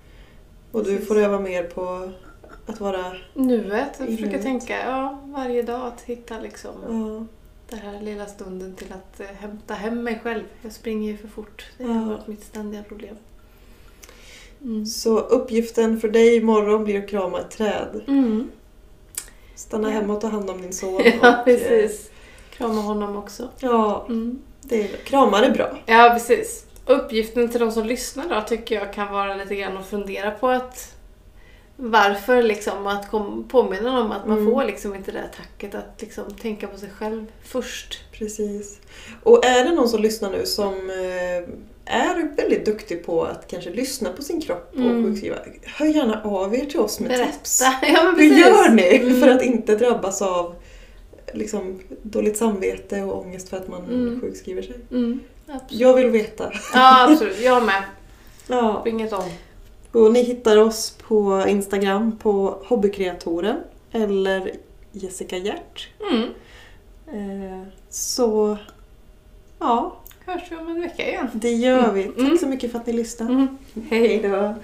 Och 0.73 0.85
du 0.85 0.91
Precis. 0.91 1.09
får 1.09 1.19
öva 1.19 1.41
mer 1.41 1.63
på 1.65 2.11
att 2.67 2.81
vara... 2.81 3.13
Nuet, 3.35 3.89
jag 3.99 4.09
försöker 4.09 4.27
nuet. 4.27 4.43
tänka 4.43 4.79
ja, 4.87 5.21
varje 5.25 5.63
dag 5.63 5.87
att 5.87 6.01
hitta 6.01 6.41
liksom 6.41 6.73
Ja, 6.89 7.27
den 7.71 7.79
här 7.79 8.01
lilla 8.01 8.27
stunden 8.27 8.75
till 8.75 8.93
att 8.93 9.21
eh, 9.21 9.27
hämta 9.27 9.75
hem 9.75 10.03
mig 10.03 10.21
själv. 10.23 10.43
Jag 10.63 10.73
springer 10.73 11.11
ju 11.13 11.17
för 11.17 11.29
fort. 11.29 11.67
Det 11.79 11.85
har 11.85 11.95
Ja. 11.95 12.05
varit 12.05 12.27
mitt 12.27 12.45
ständiga 12.45 12.83
problem. 12.83 13.17
Mm. 14.63 14.87
Så 14.87 15.19
uppgiften 15.19 16.01
för 16.01 16.09
dig 16.09 16.37
imorgon 16.37 16.85
blir 16.85 17.03
att 17.03 17.09
krama 17.11 17.41
ett 17.41 17.51
träd. 17.51 18.01
Mm. 18.09 18.51
Stanna 19.55 19.89
Ja. 19.89 19.95
hemma 20.01 20.13
och 20.15 20.21
ta 20.21 20.27
hand 20.29 20.51
om 20.51 20.63
din 20.63 20.73
son. 20.73 21.03
Ja, 21.05 21.19
och, 21.19 21.25
eh, 21.25 21.45
precis. 21.45 22.11
Krama 22.51 22.81
honom 22.81 23.17
också. 23.17 23.49
Ja, 23.59 24.07
Mm. 24.09 24.39
Det 24.63 24.83
är, 24.83 24.97
kramar 24.97 25.43
är 25.43 25.51
bra. 25.51 25.79
Ja, 25.87 26.11
precis. 26.15 26.65
Uppgiften 26.87 27.49
till 27.49 27.61
de 27.61 27.73
som 27.73 27.87
lyssnar 27.87 28.29
då 28.29 28.41
tycker 28.49 28.75
jag 28.75 28.93
kan 28.93 29.13
vara 29.13 29.35
lite 29.37 29.55
grann 29.57 29.77
att 29.77 29.87
fundera 29.87 30.31
på 30.31 30.49
att 30.49 30.95
varför 31.77 32.43
liksom 32.43 32.87
att 32.87 33.11
kom, 33.11 33.49
påminna 33.49 34.01
om 34.01 34.13
att 34.13 34.27
man 34.27 34.39
Mm. 34.39 34.53
får 34.53 34.65
liksom 34.65 34.95
inte 34.95 35.13
det 35.13 35.19
där 35.19 35.31
tacket 35.37 35.75
att 35.75 36.01
liksom 36.01 36.25
tänka 36.43 36.67
på 36.67 36.79
sig 36.79 36.89
själv 36.99 37.27
först. 37.45 38.01
Precis. 38.13 38.79
Och 39.23 39.45
är 39.45 39.65
det 39.65 39.75
någon 39.75 39.89
som 39.89 40.03
lyssnar 40.03 40.31
nu 40.31 40.47
som 40.47 40.91
eh, 40.91 41.49
är 41.95 42.37
väldigt 42.37 42.65
duktig 42.65 43.07
på 43.07 43.25
att 43.25 43.47
kanske 43.47 43.71
lyssna 43.71 44.11
på 44.13 44.23
sin 44.23 44.41
kropp 44.41 44.71
och 44.75 44.81
Mm. 44.81 45.05
sjukskriva, 45.05 45.37
hör 45.65 45.87
gärna 45.87 46.23
av 46.23 46.55
er 46.55 46.65
till 46.65 46.81
oss 46.81 47.01
med 47.01 47.11
tips. 47.33 47.61
Berätta. 47.61 47.87
Ja, 48.01 48.05
men 48.05 48.21
Hur 48.21 48.37
gör 48.39 48.69
ni 48.71 48.97
Mm. 48.97 49.21
för 49.21 49.29
att 49.29 49.43
inte 49.43 49.77
drabbas 49.77 50.23
av 50.23 50.55
liksom, 51.35 51.81
dåligt 52.03 52.37
samvete 52.37 53.03
och 53.03 53.19
ångest 53.27 53.49
för 53.49 53.57
att 53.57 53.69
man 53.69 53.85
Mm. 53.85 54.21
sjukskriver 54.21 54.63
sig? 54.63 54.77
Mm. 54.91 55.21
Jag 55.69 55.95
vill 55.95 56.11
veta. 56.11 56.53
Ja, 56.75 57.11
absolut. 57.13 57.41
Jag 57.41 57.65
med. 57.67 57.83
Ja. 58.47 58.83
Inget 58.87 59.13
om. 59.13 59.31
Och 59.93 60.13
ni 60.13 60.23
hittar 60.23 60.57
oss 60.57 60.91
på 61.09 61.45
Instagram 61.49 62.19
på 62.19 62.59
Hobbykreatoren 62.67 63.57
eller 63.93 64.53
Jessica 64.93 65.37
Hjärt. 65.37 65.89
Mm. 66.11 66.23
Eh, 67.07 67.63
så 67.91 68.57
ja, 69.59 69.97
Hörs 70.27 70.43
vi 70.51 70.57
om 70.57 70.69
en 70.69 70.81
vecka 70.81 71.09
igen. 71.09 71.29
det 71.33 71.51
gör 71.53 71.93
vi. 71.93 72.05
Tack 72.05 72.19
Mm. 72.19 72.39
så 72.39 72.47
mycket 72.47 72.73
för 72.73 72.79
att 72.79 72.87
ni 72.87 72.93
lyssnade. 72.93 73.33
Mm. 73.33 73.59
Hej 73.91 74.19
då! 74.23 74.55